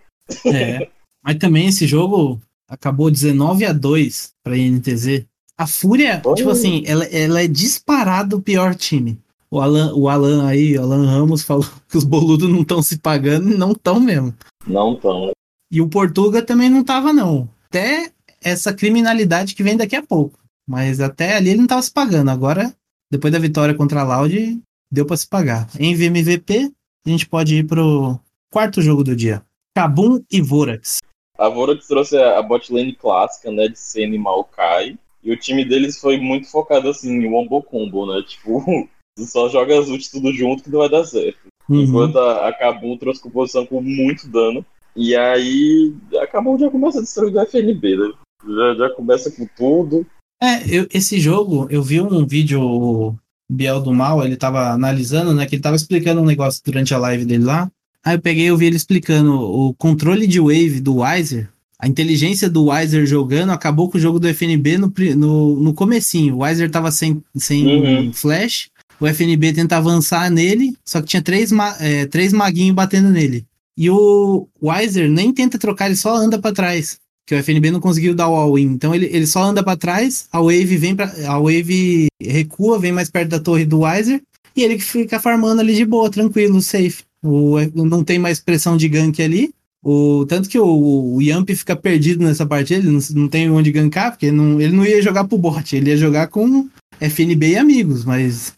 Oh. 0.45 0.49
É. 0.49 0.89
Mas 1.25 1.37
também 1.37 1.69
esse 1.69 1.87
jogo, 1.87 2.41
acabou 2.69 3.11
19 3.11 3.65
a 3.65 3.73
2 3.73 4.35
para 4.43 4.55
a 4.55 4.59
INTZ. 4.59 5.25
A 5.57 5.67
Fúria, 5.67 6.23
tipo 6.35 6.51
assim, 6.51 6.83
ela, 6.87 7.05
ela 7.05 7.43
é 7.43 7.47
disparado 7.47 8.37
o 8.37 8.43
pior 8.43 8.75
time. 8.75 9.19
O 9.51 9.61
Alan, 9.61 9.93
o 9.95 10.09
Alan 10.09 10.47
aí, 10.47 10.79
o 10.79 10.83
Alan 10.83 11.07
Ramos 11.07 11.43
falou 11.43 11.67
que 11.89 11.99
os 11.99 12.05
boludos 12.05 12.49
não 12.49 12.63
estão 12.63 12.81
se 12.81 12.99
pagando, 12.99 13.57
não 13.57 13.73
estão 13.73 13.99
mesmo. 14.01 14.35
Não 14.67 14.95
estão. 14.95 15.33
E 15.71 15.81
o 15.81 15.89
Portuga 15.89 16.43
também 16.43 16.69
não 16.69 16.83
tava 16.83 17.13
não. 17.13 17.49
Até 17.67 18.11
essa 18.43 18.73
criminalidade 18.73 19.55
que 19.55 19.63
vem 19.63 19.77
daqui 19.77 19.95
a 19.95 20.03
pouco. 20.03 20.39
Mas 20.67 21.01
até 21.01 21.37
ali 21.37 21.51
ele 21.51 21.61
não 21.61 21.67
tava 21.67 21.83
se 21.83 21.93
pagando. 21.93 22.31
Agora, 22.31 22.75
depois 23.11 23.33
da 23.33 23.39
vitória 23.39 23.75
contra 23.75 24.01
a 24.01 24.05
Loud, 24.05 24.61
deu 24.91 25.07
para 25.07 25.17
se 25.17 25.29
pagar. 25.29 25.69
Em 25.79 25.95
VMVP, 25.95 26.73
a 27.07 27.11
gente 27.11 27.27
pode 27.29 27.57
ir 27.57 27.67
pro 27.67 28.19
quarto 28.51 28.83
jogo 28.83 29.05
do 29.05 29.15
dia. 29.15 29.43
Kabum 29.75 30.23
e 30.31 30.41
Vorax. 30.41 30.99
A 31.39 31.49
Vorax 31.49 31.87
trouxe 31.87 32.19
a 32.19 32.43
bot 32.43 32.73
lane 32.73 32.95
clássica, 32.95 33.51
né, 33.51 33.69
de 33.69 33.79
Senna 33.79 34.15
e 34.15 34.19
Maokai. 34.19 34.99
E 35.23 35.33
o 35.33 35.37
time 35.37 35.65
deles 35.65 35.99
foi 35.99 36.19
muito 36.19 36.51
focado, 36.51 36.89
assim, 36.89 37.13
em 37.13 37.29
wombo 37.29 37.63
combo, 37.63 38.07
né? 38.07 38.23
Tipo, 38.27 38.89
só 39.19 39.49
joga 39.49 39.79
as 39.79 39.89
ult 39.89 40.11
tudo 40.11 40.33
junto 40.33 40.63
que 40.63 40.71
não 40.71 40.81
vai 40.81 40.89
dar 40.89 41.05
certo. 41.05 41.39
Uhum. 41.69 41.83
Enquanto 41.83 42.19
a, 42.19 42.49
a 42.49 42.53
Kabum 42.53 42.97
trouxe 42.97 43.23
composição 43.23 43.65
com 43.65 43.81
muito 43.81 44.29
dano. 44.29 44.65
E 44.95 45.15
aí, 45.17 45.95
a 46.21 46.27
Kabum 46.27 46.59
já 46.59 46.71
começa 46.71 46.99
a 46.99 47.03
destruir 47.03 47.35
o 47.35 47.41
FNB, 47.41 47.97
né? 47.97 48.13
Já, 48.47 48.75
já 48.75 48.91
começa 48.91 49.31
com 49.31 49.47
tudo. 49.57 50.07
É, 50.43 50.65
eu, 50.69 50.87
esse 50.93 51.21
jogo, 51.21 51.67
eu 51.71 51.83
vi 51.83 52.01
um 52.01 52.27
vídeo, 52.27 52.61
o 52.63 53.15
Biel 53.51 53.81
do 53.81 53.93
Mal, 53.93 54.25
ele 54.25 54.37
tava 54.37 54.71
analisando, 54.71 55.35
né, 55.35 55.47
que 55.47 55.55
ele 55.55 55.63
tava 55.63 55.77
explicando 55.77 56.21
um 56.21 56.27
negócio 56.27 56.63
durante 56.65 56.95
a 56.95 56.99
live 56.99 57.27
dele 57.27 57.45
lá, 57.45 57.71
Aí 58.03 58.17
eu 58.17 58.21
peguei 58.21 58.47
e 58.47 58.51
ouvi 58.51 58.67
ele 58.67 58.77
explicando 58.77 59.35
o 59.35 59.75
controle 59.75 60.27
de 60.27 60.41
wave 60.41 60.81
do 60.81 61.03
Wiser, 61.03 61.51
a 61.79 61.87
inteligência 61.89 62.49
do 62.49 62.67
Wiser 62.67 63.07
jogando 63.07 63.51
acabou 63.51 63.91
com 63.91 63.97
o 63.97 64.01
jogo 64.01 64.19
do 64.19 64.29
FNB 64.29 64.77
no, 64.77 64.93
no, 65.17 65.61
no 65.61 65.75
comecinho. 65.75 66.37
O 66.37 66.43
Wiser 66.43 66.71
tava 66.71 66.91
sem, 66.91 67.23
sem 67.37 67.67
uhum. 67.67 68.13
flash, 68.13 68.69
o 69.01 69.07
FNB 69.07 69.55
tenta 69.55 69.79
avançar 69.79 70.31
nele, 70.31 70.77
só 70.85 71.01
que 71.01 71.09
tinha 71.09 71.23
três, 71.23 71.51
é, 71.81 72.05
três 72.07 72.35
maguinhos 72.35 72.75
batendo 72.75 73.09
nele. 73.09 73.47
E 73.77 73.89
o 73.91 74.49
Wiser 74.63 75.11
nem 75.11 75.33
tenta 75.33 75.59
trocar, 75.59 75.87
ele 75.87 75.97
só 75.97 76.15
anda 76.15 76.39
para 76.39 76.55
trás. 76.55 76.99
que 77.27 77.35
o 77.35 77.39
FNB 77.39 77.71
não 77.71 77.81
conseguiu 77.81 78.15
dar 78.15 78.29
o 78.29 78.35
all-in. 78.35 78.73
Então 78.73 78.95
ele, 78.95 79.07
ele 79.07 79.27
só 79.27 79.43
anda 79.43 79.63
para 79.63 79.77
trás, 79.77 80.27
a 80.33 80.41
Wave 80.41 80.77
vem 80.77 80.97
para 80.97 81.13
a 81.29 81.39
Wave 81.39 82.09
recua, 82.21 82.79
vem 82.79 82.93
mais 82.93 83.09
perto 83.09 83.31
da 83.31 83.41
torre 83.41 83.65
do 83.65 83.81
Weiser 83.81 84.21
e 84.57 84.63
ele 84.63 84.79
fica 84.79 85.21
farmando 85.21 85.61
ali 85.61 85.75
de 85.75 85.85
boa, 85.85 86.11
tranquilo, 86.11 86.61
safe. 86.61 87.05
O, 87.23 87.57
não 87.75 88.03
tem 88.03 88.19
mais 88.19 88.41
pressão 88.41 88.77
de 88.77 88.89
gank 88.89 89.23
ali. 89.23 89.53
O, 89.83 90.27
tanto 90.27 90.49
que 90.49 90.59
o, 90.59 91.15
o 91.15 91.23
Yamp 91.23 91.49
fica 91.51 91.75
perdido 91.75 92.23
nessa 92.23 92.45
partida, 92.45 92.81
ele 92.81 92.91
não, 92.91 93.01
não 93.23 93.29
tem 93.29 93.51
onde 93.51 93.73
gankar, 93.73 94.11
porque 94.11 94.31
não, 94.31 94.61
ele 94.61 94.77
não 94.77 94.85
ia 94.85 95.01
jogar 95.01 95.25
pro 95.25 95.39
bot, 95.39 95.75
ele 95.75 95.91
ia 95.91 95.97
jogar 95.97 96.29
com 96.29 96.69
FNB 97.01 97.51
e 97.51 97.57
amigos, 97.57 98.05
mas 98.05 98.53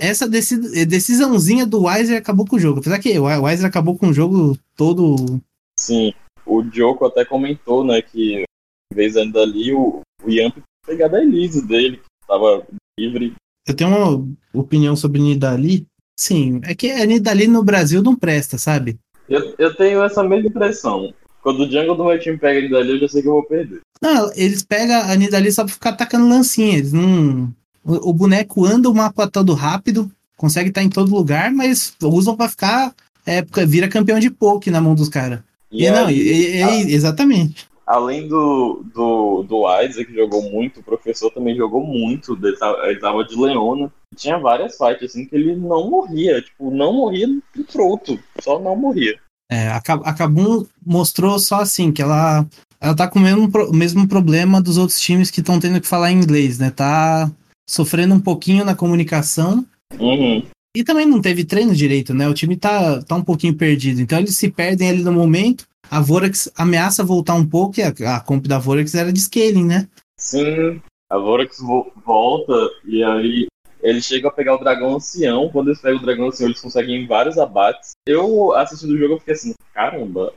essa 0.00 0.28
decisãozinha 0.28 1.66
do 1.66 1.84
Weiser 1.84 2.18
acabou 2.18 2.46
com 2.46 2.56
o 2.56 2.60
jogo. 2.60 2.80
Apesar 2.80 2.98
que 2.98 3.18
o 3.18 3.24
Weiser 3.24 3.66
acabou 3.66 3.96
com 3.96 4.08
o 4.08 4.12
jogo 4.12 4.58
todo. 4.76 5.40
Sim, 5.78 6.12
o 6.46 6.62
Joko 6.62 7.04
até 7.04 7.24
comentou, 7.24 7.84
né, 7.84 8.00
que 8.00 8.44
em 8.92 8.94
vez 8.94 9.16
ainda 9.16 9.40
ali, 9.40 9.72
o, 9.72 10.00
o 10.22 10.30
Yamp 10.30 10.56
pegar 10.86 11.08
da 11.08 11.20
Elise 11.20 11.66
dele, 11.66 11.96
que 11.96 12.26
tava 12.26 12.66
livre. 12.98 13.34
Eu 13.66 13.74
tenho 13.74 13.90
uma 13.90 14.26
opinião 14.54 14.94
sobre 14.94 15.20
Nidali. 15.20 15.86
Sim, 16.18 16.60
é 16.64 16.74
que 16.74 16.90
a 16.90 17.04
Nidali 17.04 17.48
no 17.48 17.62
Brasil 17.62 18.02
não 18.02 18.16
presta, 18.16 18.56
sabe? 18.56 18.96
Eu, 19.28 19.54
eu 19.58 19.74
tenho 19.74 20.02
essa 20.02 20.22
mesma 20.22 20.48
impressão. 20.48 21.12
Quando 21.42 21.60
o 21.60 21.70
jungle 21.70 21.96
do 21.96 22.04
meu 22.04 22.18
time 22.18 22.38
pega 22.38 22.58
a 22.58 22.62
Nidali, 22.62 22.90
eu 22.90 23.00
já 23.00 23.08
sei 23.08 23.22
que 23.22 23.28
eu 23.28 23.32
vou 23.32 23.42
perder. 23.42 23.80
Não, 24.00 24.32
eles 24.34 24.62
pegam 24.62 25.00
a 25.00 25.14
Nidali 25.14 25.50
só 25.52 25.64
pra 25.64 25.72
ficar 25.72 25.90
atacando 25.90 26.28
lancinha. 26.28 26.78
Eles 26.78 26.92
não. 26.92 27.52
O, 27.86 28.10
o 28.10 28.12
boneco 28.12 28.66
anda 28.66 28.90
o 28.90 28.94
mapa 28.94 29.28
todo 29.28 29.54
rápido, 29.54 30.10
consegue 30.36 30.70
estar 30.70 30.82
em 30.82 30.90
todo 30.90 31.14
lugar, 31.14 31.52
mas 31.52 31.94
usam 32.02 32.36
pra 32.36 32.48
ficar. 32.48 32.92
É, 33.24 33.42
vira 33.66 33.88
campeão 33.88 34.18
de 34.18 34.30
poke 34.30 34.70
na 34.70 34.80
mão 34.80 34.94
dos 34.94 35.08
caras. 35.08 35.40
E, 35.70 35.84
e, 35.84 35.90
não, 35.90 36.10
e, 36.10 36.62
a... 36.62 36.76
exatamente. 36.80 37.66
Além 37.86 38.28
do, 38.28 38.84
do, 38.92 39.44
do 39.44 39.82
Isaac, 39.82 40.06
que 40.06 40.14
jogou 40.14 40.42
muito, 40.50 40.80
o 40.80 40.82
professor 40.82 41.30
também 41.30 41.56
jogou 41.56 41.84
muito. 41.84 42.36
Ele 42.42 42.98
tava 43.00 43.24
de 43.24 43.36
Leona. 43.36 43.92
Tinha 44.16 44.38
várias 44.38 44.76
fights 44.76 45.10
assim 45.10 45.24
que 45.24 45.36
ele 45.36 45.54
não 45.54 45.88
morria. 45.88 46.42
Tipo, 46.42 46.70
não 46.70 46.92
morria 46.92 47.28
do 47.28 47.64
troto. 47.64 48.18
Só 48.40 48.58
não 48.58 48.74
morria. 48.76 49.16
É, 49.50 49.68
a, 49.68 49.76
a 49.76 50.12
Kabum 50.12 50.66
mostrou 50.84 51.38
só 51.38 51.60
assim, 51.60 51.92
que 51.92 52.02
ela, 52.02 52.44
ela 52.80 52.96
tá 52.96 53.06
com 53.06 53.20
o 53.20 53.22
mesmo, 53.22 53.48
o 53.48 53.76
mesmo 53.76 54.08
problema 54.08 54.60
dos 54.60 54.76
outros 54.76 55.00
times 55.00 55.30
que 55.30 55.38
estão 55.38 55.60
tendo 55.60 55.80
que 55.80 55.86
falar 55.86 56.10
inglês, 56.10 56.58
né? 56.58 56.70
Tá 56.70 57.30
sofrendo 57.68 58.14
um 58.14 58.20
pouquinho 58.20 58.64
na 58.64 58.74
comunicação. 58.74 59.66
Uhum. 59.98 60.42
E 60.76 60.84
também 60.84 61.06
não 61.06 61.20
teve 61.20 61.44
treino 61.44 61.74
direito, 61.74 62.12
né? 62.12 62.28
O 62.28 62.34
time 62.34 62.56
tá, 62.56 63.02
tá 63.02 63.16
um 63.16 63.24
pouquinho 63.24 63.56
perdido. 63.56 64.00
Então 64.00 64.18
eles 64.18 64.36
se 64.36 64.50
perdem 64.50 64.90
ali 64.90 65.02
no 65.02 65.12
momento. 65.12 65.66
A 65.90 66.00
Vorax 66.00 66.50
ameaça 66.56 67.04
voltar 67.04 67.34
um 67.34 67.46
pouco 67.46 67.80
e 67.80 67.82
a, 67.82 68.16
a 68.16 68.20
comp 68.20 68.46
da 68.46 68.58
Vorax 68.58 68.94
era 68.94 69.12
de 69.12 69.20
scaling, 69.20 69.64
né? 69.64 69.88
Sim, 70.18 70.80
a 71.10 71.16
Vorax 71.16 71.58
vo 71.60 71.90
volta 72.04 72.52
e 72.84 73.02
aí 73.02 73.46
eles 73.82 74.04
chegam 74.04 74.28
a 74.28 74.32
pegar 74.32 74.54
o 74.54 74.58
dragão 74.58 74.96
ancião. 74.96 75.48
Quando 75.48 75.68
eles 75.68 75.80
pegam 75.80 75.98
o 75.98 76.02
dragão 76.02 76.28
ancião, 76.28 76.48
eles 76.48 76.60
conseguem 76.60 77.06
vários 77.06 77.38
abates. 77.38 77.92
Eu 78.06 78.52
assistindo 78.54 78.92
o 78.92 78.98
jogo, 78.98 79.14
eu 79.14 79.18
fiquei 79.18 79.34
assim, 79.34 79.54
caramba, 79.72 80.32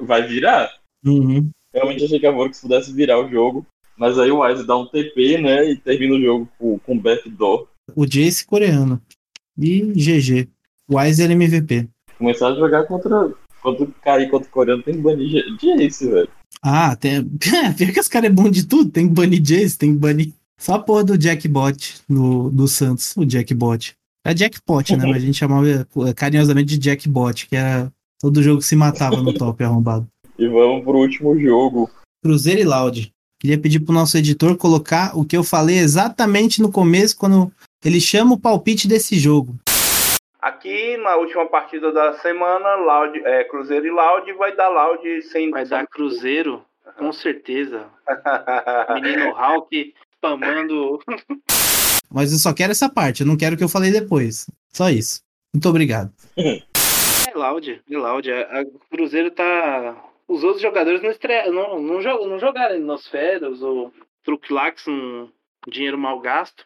vai 0.00 0.26
virar. 0.26 0.70
Uhum. 1.04 1.48
Realmente 1.72 2.04
achei 2.04 2.20
que 2.20 2.26
a 2.26 2.30
Vorax 2.30 2.60
pudesse 2.60 2.92
virar 2.92 3.18
o 3.18 3.28
jogo. 3.28 3.66
Mas 3.96 4.18
aí 4.18 4.30
o 4.30 4.40
Wise 4.42 4.66
dá 4.66 4.76
um 4.76 4.86
TP, 4.86 5.38
né? 5.38 5.70
E 5.70 5.76
termina 5.76 6.14
o 6.14 6.20
jogo 6.20 6.48
com, 6.58 6.78
com 6.78 6.98
backdoor. 6.98 7.66
O 7.94 8.06
Jace 8.06 8.44
coreano. 8.44 9.00
E 9.58 9.82
GG. 9.82 10.48
Wise 10.90 11.22
era 11.22 11.32
MVP. 11.32 11.88
Começar 12.18 12.48
a 12.48 12.54
jogar 12.54 12.84
contra. 12.84 13.32
Quando 13.62 13.94
cair 14.02 14.28
contra 14.28 14.48
o 14.48 14.52
coreano, 14.52 14.82
tem 14.82 14.94
que 14.94 15.00
banir 15.00 15.44
Jace, 15.60 16.08
velho. 16.08 16.28
Ah, 16.62 16.96
tem. 16.96 17.24
Pior 17.76 17.92
que 17.92 18.00
os 18.00 18.08
caras 18.08 18.30
é 18.30 18.32
bom 18.32 18.50
de 18.50 18.66
tudo. 18.66 18.90
Tem 18.90 19.06
que 19.06 19.14
banir 19.14 19.40
Jace, 19.40 19.78
tem 19.78 19.92
que 19.92 19.98
banir. 19.98 20.32
Só 20.58 20.74
a 20.74 20.78
porra 20.78 21.04
do 21.04 21.20
Jackbot 21.20 22.02
no, 22.08 22.50
do 22.50 22.68
Santos, 22.68 23.16
o 23.16 23.28
Jackbot. 23.28 23.96
É 24.24 24.34
Jackpot, 24.34 24.96
né? 24.96 25.06
Mas 25.06 25.16
a 25.16 25.26
gente 25.26 25.38
chamava 25.38 25.66
carinhosamente 26.14 26.78
de 26.78 26.88
Jackbot, 26.88 27.48
que 27.48 27.56
era 27.56 27.92
todo 28.20 28.42
jogo 28.42 28.60
que 28.60 28.66
se 28.66 28.76
matava 28.76 29.20
no 29.20 29.34
top 29.34 29.64
arrombado. 29.64 30.06
E 30.38 30.46
vamos 30.46 30.84
pro 30.84 30.98
último 30.98 31.36
jogo. 31.38 31.90
Cruzeiro 32.22 32.60
e 32.60 32.64
Loud. 32.64 33.12
Queria 33.42 33.58
pedir 33.58 33.80
pro 33.80 33.92
nosso 33.92 34.16
editor 34.16 34.56
colocar 34.56 35.18
o 35.18 35.24
que 35.24 35.36
eu 35.36 35.42
falei 35.42 35.76
exatamente 35.76 36.62
no 36.62 36.70
começo, 36.70 37.16
quando 37.18 37.50
ele 37.84 38.00
chama 38.00 38.34
o 38.34 38.40
palpite 38.40 38.86
desse 38.86 39.18
jogo. 39.18 39.56
Aqui 40.40 40.96
na 40.98 41.16
última 41.16 41.44
partida 41.46 41.90
da 41.90 42.12
semana, 42.18 42.76
Loud, 42.76 43.20
é, 43.24 43.42
Cruzeiro 43.42 43.84
e 43.84 43.90
Loud 43.90 44.32
vai 44.34 44.54
dar 44.54 44.68
Loud 44.68 45.22
sem. 45.22 45.50
Vai 45.50 45.66
dar 45.66 45.84
Cruzeiro, 45.88 46.64
com 46.96 47.12
certeza. 47.12 47.86
Menino 48.94 49.34
Hulk 49.34 49.92
spamando. 50.14 51.00
Mas 52.08 52.30
eu 52.30 52.38
só 52.38 52.54
quero 52.54 52.70
essa 52.70 52.88
parte, 52.88 53.22
eu 53.22 53.26
não 53.26 53.36
quero 53.36 53.56
o 53.56 53.58
que 53.58 53.64
eu 53.64 53.68
falei 53.68 53.90
depois. 53.90 54.46
Só 54.72 54.88
isso. 54.88 55.20
Muito 55.52 55.68
obrigado. 55.68 56.12
É 56.36 56.62
Loud, 57.34 57.82
é 57.90 57.98
Loud. 57.98 58.30
O 58.72 58.78
Cruzeiro 58.88 59.32
tá 59.32 59.96
os 60.32 60.42
outros 60.42 60.62
jogadores 60.62 61.02
não, 61.02 61.10
estre... 61.10 61.50
não, 61.50 61.80
não, 61.80 62.00
jog... 62.00 62.26
não 62.26 62.38
jogaram 62.38 62.78
Nosferos 62.80 63.62
ou 63.62 63.92
Truclax, 64.24 64.86
um 64.88 65.28
dinheiro 65.68 65.98
mal 65.98 66.18
gasto. 66.20 66.64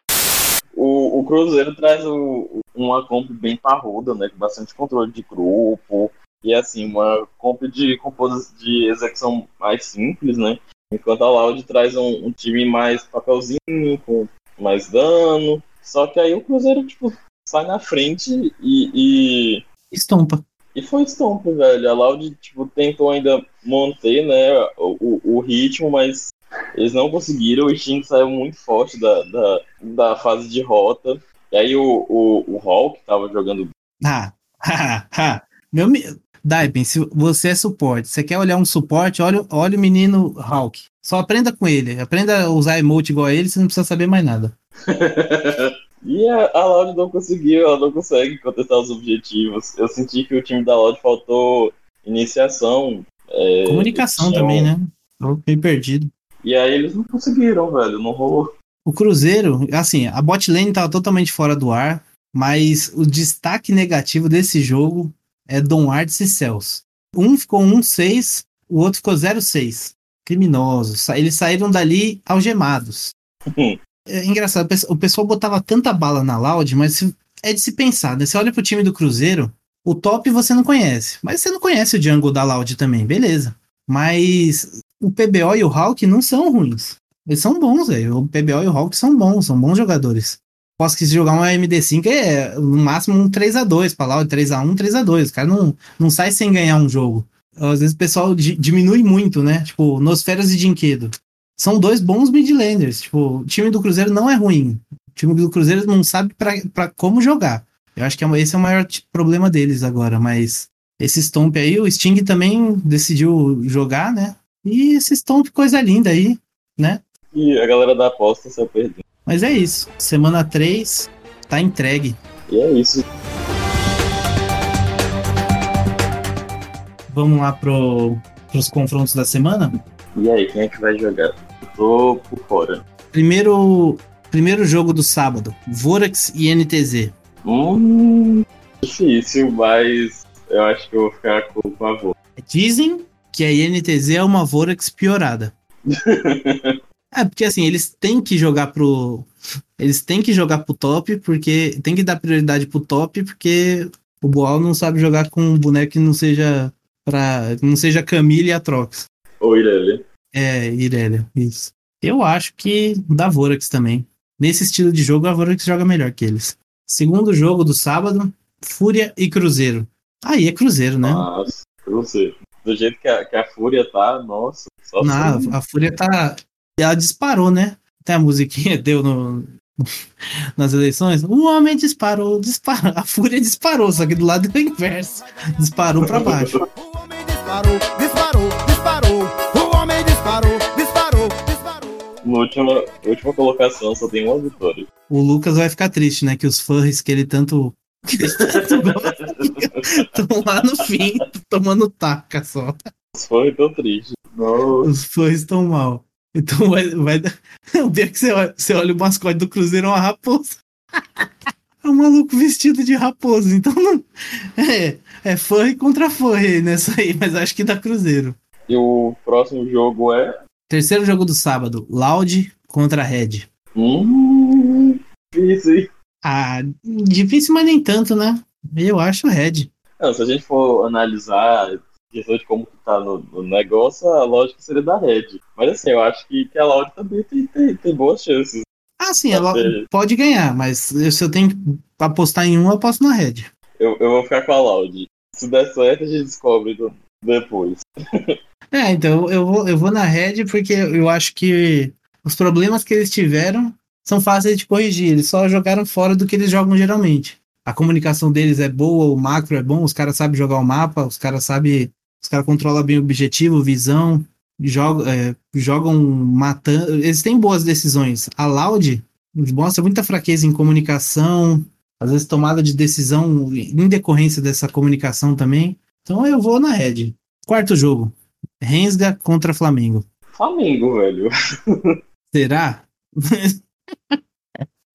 O, 0.75 1.21
o 1.21 1.27
Cruzeiro 1.27 1.75
traz 1.75 2.05
o, 2.05 2.61
uma 2.75 3.07
comp 3.07 3.31
bem 3.31 3.57
parruda, 3.57 4.15
né? 4.15 4.29
Com 4.29 4.37
bastante 4.37 4.75
controle 4.75 5.11
de 5.11 5.23
grupo. 5.23 6.13
E 6.45 6.55
assim, 6.55 6.85
uma 6.87 7.27
comp 7.39 7.63
de 7.63 7.99
de 8.59 8.89
execução 8.89 9.49
mais 9.59 9.87
simples, 9.87 10.37
né? 10.37 10.59
Enquanto 10.93 11.25
a 11.25 11.31
Loud 11.31 11.63
traz 11.65 11.97
um, 11.97 12.27
um, 12.27 12.33
time 12.33 12.65
mais 12.65 13.03
papelzinho, 13.05 13.99
com 14.05 14.29
mais 14.59 14.89
dano. 14.89 15.63
Só 15.83 16.07
que 16.07 16.21
aí 16.21 16.35
o 16.35 16.43
Cruzeiro, 16.43 16.87
tipo, 16.87 17.13
sai 17.49 17.67
na 17.67 17.79
frente 17.79 18.53
e. 18.61 18.91
e... 19.59 19.65
Estompa. 19.91 20.45
E 20.77 20.83
foi 20.83 21.05
estompa, 21.05 21.51
velho. 21.51 21.91
A 21.91 21.93
Loud, 21.95 22.37
tipo, 22.39 22.67
tentou 22.67 23.11
ainda 23.11 23.43
manter, 23.65 24.27
né, 24.27 24.53
o, 24.77 25.21
o, 25.25 25.41
ritmo, 25.41 25.91
mas 25.91 26.29
eles 26.77 26.93
não 26.93 27.11
conseguiram. 27.11 27.67
O 27.67 27.75
Sting 27.75 28.03
saiu 28.03 28.29
muito 28.29 28.59
forte 28.59 29.01
da, 29.01 29.23
da, 29.23 29.61
da 29.81 30.17
fase 30.17 30.51
de 30.51 30.61
rota. 30.61 31.19
E 31.51 31.57
aí 31.57 31.75
o, 31.75 32.07
o, 32.09 32.45
o 32.47 32.59
Hulk 32.59 33.01
tava 33.07 33.33
jogando. 33.33 33.71
Ah, 34.05 34.35
ha, 34.61 35.09
ha. 35.11 35.43
Meu. 35.73 35.89
Daipen, 36.45 36.85
se 36.85 37.01
você 37.13 37.49
é 37.49 37.55
suporte, 37.57 38.07
você 38.07 38.23
quer 38.23 38.39
olhar 38.39 38.57
um 38.57 38.65
suporte, 38.65 39.21
olha, 39.21 39.45
olha 39.51 39.77
o 39.77 39.81
menino 39.81 40.29
Hulk. 40.29 40.85
Só 41.03 41.19
aprenda 41.19 41.53
com 41.53 41.67
ele. 41.67 41.99
Aprenda 41.99 42.45
a 42.45 42.51
usar 42.51 42.79
emote 42.79 43.11
igual 43.11 43.27
a 43.27 43.35
ele, 43.35 43.49
você 43.49 43.59
não 43.59 43.67
precisa 43.67 43.83
saber 43.83 44.07
mais 44.07 44.25
nada. 44.25 44.57
E 46.05 46.29
a, 46.29 46.51
a 46.55 46.65
Loud 46.65 46.97
não 46.97 47.11
conseguiu, 47.11 47.67
ela 47.67 47.79
não 47.79 47.93
consegue 47.93 48.39
contestar 48.39 48.79
os 48.79 48.91
objetivos. 48.91 49.77
Eu 49.77 49.89
senti 49.89 50.25
que 50.25 50.35
o 50.35 50.43
time 50.43 50.65
da 50.65 50.77
Loud 50.77 51.01
faltou 51.01 51.73
iniciação. 52.05 53.05
É, 53.29 53.65
Comunicação 53.67 54.33
também, 54.33 54.63
né? 54.63 54.81
Eu 55.21 55.37
fiquei 55.37 55.57
perdido. 55.57 56.09
E 56.45 56.55
aí 56.55 56.75
eles 56.75 56.95
não 56.95 57.03
conseguiram, 57.03 57.73
velho, 57.73 57.99
não 57.99 58.13
rolou. 58.13 58.55
O 58.85 58.93
Cruzeiro, 58.93 59.67
assim, 59.73 60.07
a 60.07 60.23
bot 60.23 60.51
lane 60.51 60.73
tava 60.73 60.89
totalmente 60.89 61.33
fora 61.33 61.57
do 61.57 61.73
ar, 61.73 62.07
mas 62.33 62.93
o 62.95 63.05
destaque 63.05 63.73
negativo 63.73 64.29
desse 64.29 64.63
jogo 64.63 65.13
é 65.49 65.61
Dom 65.61 65.91
Arts 65.91 66.21
e 66.21 66.29
Cels. 66.29 66.83
Um 67.17 67.37
ficou 67.37 67.61
1-6, 67.63 68.45
o 68.69 68.81
outro 68.81 68.99
ficou 68.99 69.15
0-6. 69.15 69.95
Criminosos. 70.25 71.09
Eles 71.09 71.35
saíram 71.35 71.71
dali 71.71 72.21
algemados. 72.27 73.11
É 74.07 74.25
engraçado, 74.25 74.69
o 74.89 74.97
pessoal 74.97 75.27
botava 75.27 75.61
tanta 75.61 75.93
bala 75.93 76.23
na 76.23 76.39
Loud, 76.39 76.77
mas 76.77 77.03
é 77.43 77.53
de 77.53 77.61
se 77.61 77.73
pensar, 77.73 78.17
né? 78.17 78.25
Você 78.25 78.39
olha 78.39 78.53
pro 78.53 78.63
time 78.63 78.83
do 78.83 78.93
Cruzeiro, 78.93 79.53
o 79.85 79.95
top 79.95 80.31
você 80.31 80.55
não 80.55 80.65
conhece, 80.65 81.19
mas 81.23 81.41
você 81.41 81.51
não 81.51 81.61
conhece 81.61 81.97
o 81.97 82.03
jungle 82.03 82.33
da 82.33 82.45
Loud 82.45 82.77
também, 82.77 83.05
beleza. 83.05 83.55
Mas 83.89 84.81
o 85.01 85.11
PBO 85.11 85.55
e 85.57 85.65
o 85.65 85.69
Hulk 85.69 86.07
não 86.07 86.23
são 86.23 86.53
ruins. 86.53 86.97
Eles 87.27 87.41
são 87.41 87.59
bons, 87.59 87.89
velho. 87.89 88.19
O 88.19 88.29
PBO 88.29 88.63
e 88.63 88.69
o 88.69 88.73
Hulk 88.73 88.97
são 88.97 89.17
bons, 89.17 89.47
são 89.47 89.61
bons 89.61 89.77
jogadores. 89.77 90.39
Posso 90.79 90.97
que 90.97 91.07
se 91.07 91.15
jogar 91.15 91.33
um 91.33 91.43
MD5 91.43 92.07
é 92.07 92.55
no 92.57 92.77
máximo 92.77 93.19
um 93.19 93.31
3x2 93.31 93.97
pra 93.97 94.07
Loud, 94.07 94.29
3x1, 94.29 94.77
3x2. 94.77 95.29
O 95.29 95.33
cara 95.33 95.49
não, 95.49 95.77
não 95.99 96.11
sai 96.11 96.31
sem 96.31 96.53
ganhar 96.53 96.77
um 96.77 96.89
jogo. 96.89 97.27
Às 97.57 97.81
vezes 97.81 97.95
o 97.95 97.99
pessoal 97.99 98.35
diminui 98.35 99.03
muito, 99.03 99.43
né? 99.43 99.63
Tipo, 99.65 99.99
Nosferas 100.01 100.53
e 100.53 100.57
Dinquedo 100.57 101.11
são 101.57 101.79
dois 101.79 102.01
bons 102.01 102.31
midlanders. 102.31 103.01
Tipo, 103.01 103.39
o 103.39 103.45
time 103.45 103.71
do 103.71 103.81
Cruzeiro 103.81 104.13
não 104.13 104.29
é 104.29 104.35
ruim. 104.35 104.79
O 104.93 105.13
time 105.15 105.35
do 105.35 105.49
Cruzeiro 105.49 105.87
não 105.87 106.05
sabe 106.05 106.35
para 106.35 106.89
como 106.97 107.23
jogar. 107.23 107.65
Eu 107.97 108.05
acho 108.05 108.19
que 108.19 108.25
é 108.25 108.41
esse 108.41 108.55
é 108.55 108.59
o 108.59 108.61
maior 108.61 108.87
problema 109.11 109.49
deles 109.49 109.83
agora, 109.83 110.21
mas 110.21 110.69
esse 111.01 111.23
Stomp 111.23 111.57
aí, 111.57 111.81
o 111.81 111.91
Sting 111.91 112.23
também 112.23 112.75
decidiu 112.85 113.63
jogar, 113.65 114.13
né? 114.13 114.37
E 114.63 114.97
esse 114.97 115.17
Stomp, 115.17 115.49
coisa 115.49 115.81
linda 115.81 116.11
aí, 116.11 116.39
né? 116.79 117.01
E 117.35 117.59
a 117.59 117.67
galera 117.67 117.95
da 117.95 118.09
aposta 118.09 118.51
saiu 118.51 118.67
perdendo. 118.67 119.05
Mas 119.25 119.43
é 119.43 119.51
isso. 119.51 119.89
Semana 119.99 120.45
3 120.45 121.11
tá 121.49 121.61
entregue. 121.61 122.15
E 122.51 122.61
é 122.61 122.73
isso. 122.73 123.03
Vamos 127.15 127.41
lá 127.41 127.53
pro, 127.53 128.17
pros 128.53 128.69
confrontos 128.69 129.15
da 129.15 129.25
semana? 129.25 129.73
E 130.17 130.31
aí, 130.31 130.47
quem 130.47 130.63
é 130.63 130.69
que 130.69 130.81
vai 130.81 130.99
jogar? 130.99 131.35
Tô 131.77 132.17
por 132.29 132.39
fora. 132.49 132.85
Primeiro, 133.13 133.99
primeiro 134.31 134.65
jogo 134.65 134.93
do 134.93 135.03
sábado: 135.03 135.55
Vorax 135.69 136.33
e 136.35 136.53
NTZ. 136.55 137.13
Hum, 137.45 138.45
difícil, 138.83 139.51
mas 139.51 140.27
eu 140.51 140.63
acho 140.65 140.89
que 140.89 140.97
eu 140.97 141.03
vou 141.03 141.13
ficar 141.13 141.43
com, 141.49 141.85
a 141.85 141.93
Vorax. 141.93 142.21
Dizem 142.49 143.05
que 143.33 143.45
a 143.45 143.53
INTZ 143.53 144.11
é 144.11 144.23
uma 144.23 144.45
Vorax 144.45 144.89
piorada. 144.89 145.53
é, 147.15 147.25
porque 147.25 147.45
assim, 147.45 147.67
eles 147.67 147.95
têm 148.01 148.21
que 148.21 148.39
jogar 148.39 148.69
pro. 148.69 149.25
Eles 149.79 150.03
têm 150.03 150.23
que 150.23 150.33
jogar 150.33 150.59
pro 150.59 150.75
top, 150.75 151.19
porque. 151.19 151.79
Tem 151.83 151.95
que 151.95 152.03
dar 152.03 152.19
prioridade 152.19 152.67
pro 152.67 152.81
top, 152.81 153.23
porque 153.23 153.89
o 154.23 154.29
Boal 154.29 154.59
não 154.59 154.73
sabe 154.73 154.99
jogar 154.99 155.29
com 155.29 155.43
um 155.43 155.59
boneco 155.59 155.93
que 155.93 155.99
não 155.99 156.15
seja. 156.15 156.73
Pra, 157.05 157.57
não 157.63 157.77
seja 157.77 158.03
Camille 158.03 158.49
e 158.49 158.53
Atrox. 158.53 159.05
Ou 159.39 159.57
Irelia. 159.57 160.05
É, 160.37 160.69
Irelia, 160.71 161.27
isso. 161.35 161.73
Eu 162.03 162.23
acho 162.23 162.53
que 162.55 162.95
da 163.09 163.27
Vorax 163.27 163.71
também. 163.71 164.07
Nesse 164.39 164.65
estilo 164.65 164.93
de 164.93 165.03
jogo, 165.03 165.27
a 165.27 165.33
Vorax 165.33 165.65
joga 165.65 165.83
melhor 165.83 166.13
que 166.13 166.27
eles. 166.27 166.59
Segundo 166.87 167.33
jogo 167.33 167.65
do 167.65 167.73
sábado, 167.73 168.31
Fúria 168.63 169.15
e 169.17 169.31
Cruzeiro. 169.31 169.89
Aí 170.23 170.47
é 170.47 170.53
Cruzeiro, 170.53 170.99
né? 170.99 171.11
Nossa, 171.11 171.63
Cruzeiro. 171.83 172.37
Do 172.63 172.77
jeito 172.77 173.01
que 173.01 173.09
a, 173.09 173.25
que 173.25 173.35
a 173.35 173.45
Fúria 173.45 173.91
tá, 173.91 174.23
nossa. 174.23 174.67
Só 174.83 175.03
Não, 175.03 175.55
a 175.55 175.63
Fúria 175.63 175.95
tá. 175.95 176.37
Ela 176.79 176.95
disparou, 176.95 177.51
né? 177.51 177.79
Até 178.03 178.13
a 178.13 178.19
musiquinha 178.19 178.77
deu 178.77 179.03
no, 179.03 179.43
nas 180.55 180.75
eleições. 180.75 181.25
O 181.25 181.47
homem 181.47 181.79
disparou, 181.79 182.39
disparou. 182.41 182.93
A 182.95 183.05
Fúria 183.05 183.41
disparou, 183.41 183.91
só 183.91 184.07
que 184.07 184.15
do 184.15 184.27
lado 184.27 184.51
é 184.53 184.59
o 184.59 184.61
inverso. 184.61 185.25
Disparou 185.59 186.05
pra 186.05 186.21
baixo. 186.21 186.61
Na 192.27 192.39
última, 192.41 192.85
última 193.05 193.33
colocação 193.33 193.95
só 193.95 194.09
tem 194.09 194.27
uma 194.29 194.39
vitória. 194.39 194.87
O 195.09 195.21
Lucas 195.21 195.57
vai 195.57 195.69
ficar 195.71 195.89
triste, 195.89 196.25
né? 196.25 196.37
Que 196.37 196.47
os 196.47 196.61
furries 196.61 197.01
que 197.01 197.13
ele 197.13 197.25
tanto. 197.25 197.73
Que 198.07 198.17
ele 198.23 198.33
tanto 198.37 198.83
gosta 198.93 199.27
estão 199.81 200.43
lá 200.45 200.63
no 200.63 200.77
fim, 200.85 201.17
tomando 201.49 201.89
taca 201.89 202.43
só. 202.43 202.75
Isso 203.17 203.29
foi 203.29 203.55
tão 203.55 203.73
triste. 203.73 204.13
Nossa. 204.37 204.91
Os 204.91 205.05
furries 205.05 205.41
estão 205.41 205.65
mal. 205.67 206.05
Então 206.35 206.69
vai. 206.71 206.89
vai 206.91 207.19
dar- 207.21 207.39
o 207.85 207.89
dia 207.91 208.09
que 208.09 208.19
você 208.19 208.33
olha, 208.33 208.55
você 208.57 208.75
olha 208.75 208.93
o 208.93 208.99
mascote 208.99 209.39
do 209.39 209.49
Cruzeiro 209.49 209.87
é 209.87 209.91
uma 209.91 210.01
raposa. 210.01 210.57
É 211.85 211.89
um 211.89 211.95
maluco 211.95 212.37
vestido 212.37 212.83
de 212.83 212.97
raposa. 212.97 213.55
Então 213.55 213.73
não. 213.73 214.03
É, 214.57 214.97
é 215.23 215.37
furry 215.37 215.77
contra 215.77 216.11
furry 216.11 216.61
nessa 216.61 217.01
aí, 217.01 217.15
mas 217.15 217.33
acho 217.37 217.55
que 217.55 217.63
dá 217.63 217.77
Cruzeiro. 217.79 218.35
E 218.69 218.75
o 218.75 219.15
próximo 219.25 219.65
jogo 219.71 220.13
é. 220.13 220.37
Terceiro 220.69 221.05
jogo 221.05 221.25
do 221.25 221.35
sábado: 221.35 221.87
Loud 221.89 222.53
contra 222.69 223.03
Red. 223.03 223.49
Hum. 223.75 224.99
Isso 225.35 225.71
aí. 225.71 225.89
Ah, 226.25 226.61
difícil, 226.85 227.55
mas 227.55 227.65
nem 227.67 227.81
tanto, 227.83 228.17
né? 228.17 228.43
Eu 228.77 228.99
acho 228.99 229.29
Red. 229.29 229.71
Não, 230.01 230.13
se 230.13 230.23
a 230.23 230.27
gente 230.27 230.43
for 230.43 230.87
analisar 230.87 231.79
questão 232.11 232.37
de 232.37 232.45
como 232.47 232.67
tá 232.85 232.99
no, 233.01 233.19
no 233.19 233.43
negócio, 233.43 234.09
a 234.09 234.25
lógica 234.25 234.61
seria 234.61 234.83
da 234.83 234.99
Red. 234.99 235.39
Mas 235.57 235.71
assim, 235.73 235.91
eu 235.91 236.01
acho 236.01 236.27
que, 236.27 236.47
que 236.47 236.59
a 236.59 236.65
Loud 236.65 236.91
também 236.95 237.23
tem, 237.23 237.47
tem, 237.47 237.77
tem 237.77 237.95
boas 237.95 238.23
chances. 238.23 238.63
Ah, 239.01 239.13
sim, 239.15 239.33
ela 239.33 239.53
Pode- 239.53 239.87
pode 239.91 240.17
ganhar, 240.17 240.55
mas 240.57 240.79
se 240.79 241.23
eu 241.25 241.31
tenho 241.31 241.51
que 241.51 241.57
apostar 241.99 242.47
em 242.47 242.59
um, 242.59 242.65
eu 242.69 242.73
aposto 242.77 243.05
na 243.05 243.13
Red. 243.13 243.45
Eu, 243.79 243.97
eu 244.01 244.11
vou 244.11 244.23
ficar 244.23 244.43
com 244.43 244.53
a 244.53 244.61
Loud. 244.61 245.07
Se 245.35 245.49
der 245.49 245.73
certo, 245.75 246.05
a 246.05 246.07
gente 246.07 246.25
descobre 246.25 246.75
do- 246.75 246.93
depois. 247.27 247.81
É, 248.71 248.91
então 248.91 249.31
eu 249.31 249.47
vou, 249.47 249.69
eu 249.69 249.79
vou 249.79 249.93
na 249.93 250.03
Red 250.03 250.45
porque 250.47 250.73
eu 250.73 251.09
acho 251.09 251.35
que 251.35 251.93
os 252.25 252.35
problemas 252.35 252.83
que 252.83 252.95
eles 252.95 253.11
tiveram 253.11 253.73
são 254.05 254.21
fáceis 254.21 254.57
de 254.57 254.67
corrigir. 254.67 255.13
Eles 255.13 255.29
só 255.29 255.49
jogaram 255.49 255.87
fora 255.87 256.17
do 256.17 256.27
que 256.27 256.37
eles 256.37 256.51
jogam 256.51 256.77
geralmente. 256.77 257.39
A 257.65 257.73
comunicação 257.73 258.31
deles 258.31 258.61
é 258.61 258.69
boa, 258.69 259.13
o 259.13 259.17
macro 259.17 259.57
é 259.57 259.63
bom, 259.63 259.83
os 259.83 259.93
caras 259.93 260.17
sabem 260.17 260.37
jogar 260.37 260.59
o 260.59 260.65
mapa, 260.65 261.05
os 261.05 261.19
caras 261.19 261.45
sabem. 261.45 261.91
Os 262.23 262.29
caras 262.29 262.47
controlam 262.47 262.83
bem 262.83 262.99
o 262.99 263.03
objetivo, 263.03 263.63
visão, 263.63 264.25
jogam, 264.61 265.07
é, 265.07 265.37
jogam 265.55 265.95
matando. 266.03 266.95
Eles 266.95 267.23
têm 267.23 267.39
boas 267.39 267.63
decisões. 267.63 268.29
A 268.37 268.47
Loud 268.47 269.05
mostra 269.53 269.83
muita 269.83 270.03
fraqueza 270.03 270.47
em 270.47 270.53
comunicação, 270.53 271.65
às 272.01 272.11
vezes 272.11 272.27
tomada 272.27 272.63
de 272.63 272.73
decisão 272.73 273.53
em 273.53 273.89
decorrência 273.89 274.41
dessa 274.43 274.69
comunicação 274.69 275.35
também. 275.35 275.77
Então 276.07 276.25
eu 276.25 276.41
vou 276.41 276.61
na 276.61 276.71
Red. 276.73 277.17
Quarto 277.49 277.75
jogo. 277.75 278.13
Rensga 278.63 279.19
contra 279.25 279.53
Flamengo. 279.53 280.05
Flamengo, 280.33 280.95
velho. 281.01 281.29
Será? 282.33 282.85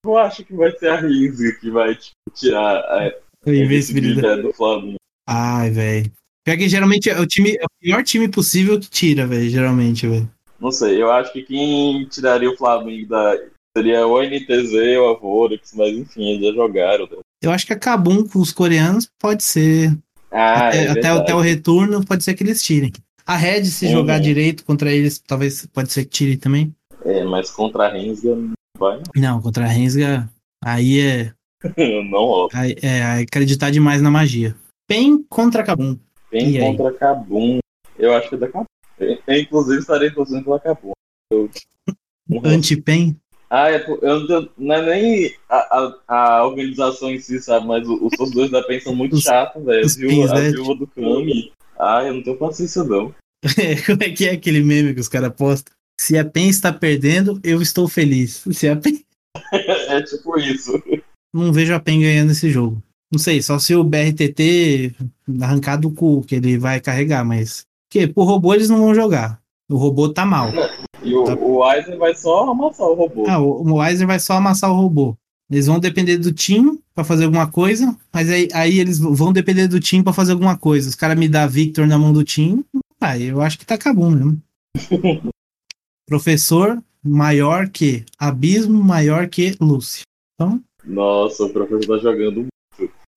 Eu 0.04 0.18
acho 0.18 0.44
que 0.46 0.56
vai 0.56 0.72
ser 0.78 0.88
a 0.90 1.00
Rinzi 1.02 1.60
que 1.60 1.70
vai 1.70 1.94
tipo, 1.96 2.16
tirar 2.34 2.78
a 2.78 3.08
A 3.46 3.50
invencibilidade. 3.54 4.42
do 4.42 4.54
Flamengo. 4.54 4.96
Ai, 5.28 5.70
velho. 5.70 6.12
Pior 6.44 6.58
que 6.58 6.70
geralmente 6.70 7.10
é 7.10 7.20
o 7.20 7.28
time, 7.28 7.52
é 7.56 7.64
o 7.66 7.80
pior 7.80 8.04
time 8.04 8.28
possível 8.28 8.80
que 8.80 8.90
tira, 8.90 9.28
velho. 9.28 9.48
Geralmente, 9.50 10.08
velho. 10.08 10.32
Não 10.60 10.72
sei, 10.72 11.00
eu 11.02 11.12
acho 11.12 11.32
que 11.34 11.44
quem 11.44 12.06
tiraria 12.08 12.50
o 12.50 12.58
Flamengo 12.58 13.08
da. 13.10 13.36
Seria 13.78 14.08
o 14.08 14.22
NTZ 14.22 14.74
ou 15.00 15.16
a 15.16 15.20
Vorax, 15.20 15.74
mas 15.76 15.96
enfim, 15.96 16.32
eles 16.32 16.48
já 16.48 16.54
jogaram. 16.54 17.06
né? 17.06 17.18
Eu 17.42 17.52
acho 17.52 17.66
que 17.68 17.74
a 17.74 17.80
Kabum 17.80 18.28
com 18.28 18.40
os 18.40 18.52
coreanos 18.52 19.08
pode 19.20 19.44
ser. 19.44 19.96
Ah, 20.32 20.68
até, 20.70 20.86
é 20.86 20.90
até, 20.90 21.08
até 21.10 21.36
o 21.36 21.40
retorno, 21.42 22.06
pode 22.06 22.24
ser 22.24 22.34
que 22.34 22.44
eles 22.44 22.64
tirem. 22.64 22.92
A 23.26 23.36
Red, 23.36 23.66
se 23.66 23.86
Uhum. 23.88 23.92
jogar 23.92 24.20
direito 24.20 24.64
contra 24.66 24.92
eles, 24.92 25.20
talvez 25.20 25.66
pode 25.68 25.92
ser 25.92 26.04
que 26.06 26.10
tire 26.10 26.38
também. 26.38 26.74
É, 27.06 27.24
mas 27.24 27.52
contra 27.52 27.88
a 27.88 27.90
Rensga 27.92 28.36
não 28.36 28.54
vai, 28.78 29.02
Não, 29.16 29.42
contra 29.42 29.66
a 29.66 29.68
Rensga, 29.68 30.30
aí 30.64 31.00
é, 31.00 31.34
não 32.10 32.20
rola. 32.26 32.50
aí 32.54 32.76
é 32.82 33.22
acreditar 33.22 33.72
demais 33.72 34.02
na 34.02 34.10
magia. 34.12 34.56
PEN 34.88 35.24
contra 35.30 35.64
E 36.32 36.58
aí? 36.58 36.60
contra 36.60 36.94
Cabum, 36.94 37.60
eu 37.98 38.14
acho 38.14 38.30
que 38.30 38.36
é 38.36 38.38
da 38.38 38.48
Cabum. 38.48 38.66
Eu, 39.00 39.18
eu, 39.28 39.40
inclusive, 39.40 39.80
estarei 39.80 40.12
torcendo 40.12 40.44
pela 40.44 40.60
Cabum. 40.60 40.92
Eu... 41.32 41.50
Anti-PEN. 42.44 43.18
Ah, 43.54 43.70
é, 43.70 43.80
por- 43.80 44.00
eu, 44.02 44.22
não- 44.28 44.50
não 44.58 44.76
é 44.76 44.86
nem 44.96 45.36
a, 45.50 45.58
a, 46.08 46.38
a 46.40 46.46
organização 46.48 47.12
em 47.12 47.20
si, 47.20 47.38
sabe? 47.42 47.68
Mas 47.68 47.86
os 47.86 48.12
torcedores 48.16 48.50
da 48.50 48.64
PEN 48.64 48.80
são 48.80 48.96
muito 48.96 49.18
Os- 49.18 49.24
chatos, 49.24 49.62
velho. 49.66 49.86
A 50.32 50.34
né? 50.40 50.52
viúva 50.52 50.76
do 50.76 50.88
Kami. 50.88 51.52
Ah, 51.78 52.02
eu 52.06 52.14
não 52.14 52.24
tenho 52.24 52.38
paciência, 52.38 52.82
não. 52.86 53.14
Como 53.86 54.04
é 54.04 54.10
que 54.10 54.26
é 54.28 54.32
aquele 54.32 54.64
meme 54.64 54.94
que 54.94 55.02
os 55.02 55.10
caras 55.10 55.34
postam? 55.36 55.74
Se 56.00 56.18
a 56.18 56.24
PEN 56.24 56.48
está 56.48 56.72
perdendo, 56.72 57.42
eu 57.44 57.62
estou 57.62 57.88
feliz. 57.90 58.42
Se 58.52 58.70
a 58.70 58.76
PEN... 58.78 59.02
É 59.52 60.02
tipo 60.02 60.40
isso. 60.40 60.82
Não 61.34 61.52
vejo 61.52 61.74
a 61.74 61.80
PEN 61.80 62.00
ganhando 62.02 62.32
esse 62.32 62.50
jogo. 62.50 62.82
Não 63.12 63.20
sei, 63.20 63.42
só 63.42 63.60
se 63.60 63.76
o 63.76 63.84
BRTT 63.84 64.96
arrancar 65.42 65.76
do 65.76 65.92
cu 65.92 66.24
que 66.24 66.36
ele 66.36 66.58
vai 66.58 66.80
carregar, 66.80 67.26
mas. 67.26 67.66
Porque 67.92 68.08
pro 68.08 68.24
robô 68.24 68.54
eles 68.54 68.70
não 68.70 68.78
vão 68.80 68.96
jogar. 68.96 69.41
O 69.72 69.78
robô 69.78 70.10
tá 70.10 70.26
mal. 70.26 70.50
E 71.04 71.16
o, 71.16 71.24
Tá. 71.24 71.34
o 71.36 71.64
Aizen 71.64 71.98
vai 71.98 72.14
só 72.14 72.50
amassar 72.50 72.88
o 72.88 72.94
robô. 72.94 73.24
Ah, 73.28 73.40
o 73.40 73.62
o 73.68 73.76
Weiser 73.80 74.06
vai 74.06 74.20
só 74.20 74.34
amassar 74.34 74.70
o 74.72 74.76
robô. 74.76 75.16
Eles 75.50 75.66
vão 75.68 75.80
depender 75.80 76.18
do 76.18 76.32
time 76.32 76.80
pra 76.94 77.04
fazer 77.04 77.26
alguma 77.26 77.48
coisa, 77.48 77.98
mas 78.14 78.30
aí, 78.30 78.48
aí 78.54 78.80
eles 78.80 79.00
vão 79.00 79.34
depender 79.34 79.68
do 79.68 79.80
time 79.80 80.04
pra 80.04 80.14
fazer 80.14 80.32
alguma 80.34 80.58
coisa. 80.58 80.88
Os 80.90 80.96
caras 80.96 81.18
me 81.18 81.28
dão 81.28 81.48
Victor 81.50 81.88
na 81.88 81.98
mão 81.98 82.14
do 82.14 82.24
time, 82.24 82.64
ah, 83.02 83.18
eu 83.18 83.42
acho 83.42 83.58
que 83.60 83.66
tá 83.66 83.76
acabando 83.76 84.16
mesmo. 84.18 84.42
Professor 86.08 86.82
maior 87.04 87.70
que 87.70 88.06
Abismo, 88.18 88.82
maior 88.84 89.28
que 89.28 89.56
Lúcio. 89.60 90.04
Então, 90.36 90.62
Nossa, 90.86 91.46
o 91.46 91.50
professor 91.54 91.98
tá 91.98 91.98
jogando. 91.98 92.48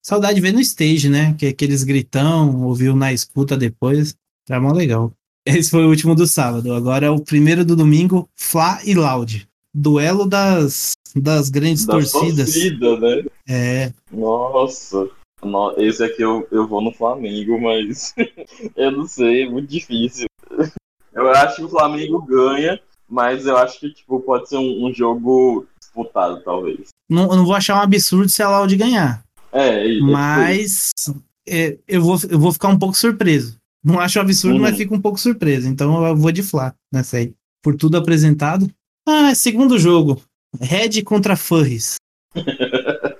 saudade 0.03 0.35
de 0.35 0.41
ver 0.41 0.51
no 0.53 0.59
stage, 0.59 1.09
né? 1.09 1.33
Que 1.35 1.47
aqueles 1.47 1.83
gritão, 1.83 2.63
ouviu 2.63 2.95
na 2.95 3.13
escuta 3.13 3.55
depois. 3.57 4.15
Tá 4.47 4.59
mó 4.59 4.71
legal. 4.71 5.11
Esse 5.45 5.69
foi 5.69 5.85
o 5.85 5.89
último 5.89 6.15
do 6.15 6.25
sábado. 6.25 6.73
Agora 6.73 7.05
é 7.05 7.09
o 7.09 7.19
primeiro 7.19 7.63
do 7.63 7.75
domingo, 7.75 8.27
Fla 8.35 8.79
e 8.83 8.93
Loud. 8.95 9.47
Duelo 9.73 10.25
das, 10.27 10.93
das 11.15 11.49
grandes 11.49 11.85
Da 11.85 11.93
torcidas. 11.93 12.51
torcida, 12.51 12.99
né? 12.99 13.23
É, 13.47 13.93
Nossa. 14.11 15.07
No- 15.43 15.73
Esse 15.77 16.03
aqui 16.03 16.21
eu, 16.23 16.47
eu 16.51 16.67
vou 16.67 16.81
no 16.81 16.91
Flamengo, 16.91 17.59
mas 17.61 18.13
eu 18.75 18.91
não 18.91 19.05
sei, 19.05 19.43
é 19.43 19.49
muito 19.49 19.69
difícil. 19.69 20.25
Eu 21.13 21.29
acho 21.29 21.57
que 21.57 21.63
o 21.63 21.69
Flamengo 21.69 22.21
ganha, 22.23 22.79
mas 23.07 23.45
eu 23.45 23.55
acho 23.57 23.79
que 23.79 23.93
tipo, 23.93 24.19
pode 24.21 24.49
ser 24.49 24.57
um, 24.57 24.87
um 24.87 24.93
jogo 24.93 25.67
disputado, 25.79 26.41
talvez. 26.43 26.87
não, 27.09 27.27
não 27.27 27.45
vou 27.45 27.53
achar 27.53 27.75
um 27.77 27.81
absurdo 27.81 28.27
se 28.29 28.41
a 28.41 28.49
Loud 28.49 28.75
ganhar. 28.75 29.23
É, 29.51 29.99
Mas 29.99 30.91
é, 31.47 31.77
eu, 31.87 32.01
vou, 32.01 32.17
eu 32.29 32.39
vou 32.39 32.51
ficar 32.51 32.69
um 32.69 32.79
pouco 32.79 32.95
surpreso. 32.97 33.57
Não 33.85 33.99
acho 33.99 34.19
absurdo, 34.19 34.55
Uhum. 34.55 34.61
mas 34.63 34.75
fico 34.77 34.95
um 34.95 35.01
pouco 35.01 35.19
surpreso. 35.19 35.67
Então 35.67 36.03
eu 36.05 36.15
vou 36.15 36.31
de 36.31 36.41
Fla 36.41 36.73
nessa 36.91 37.17
aí. 37.17 37.33
Por 37.63 37.75
tudo 37.75 37.97
apresentado. 37.97 38.67
Ah, 39.07 39.33
segundo 39.35 39.77
jogo. 39.77 40.19
Red 40.59 41.03
contra 41.03 41.35
Furries. 41.35 41.95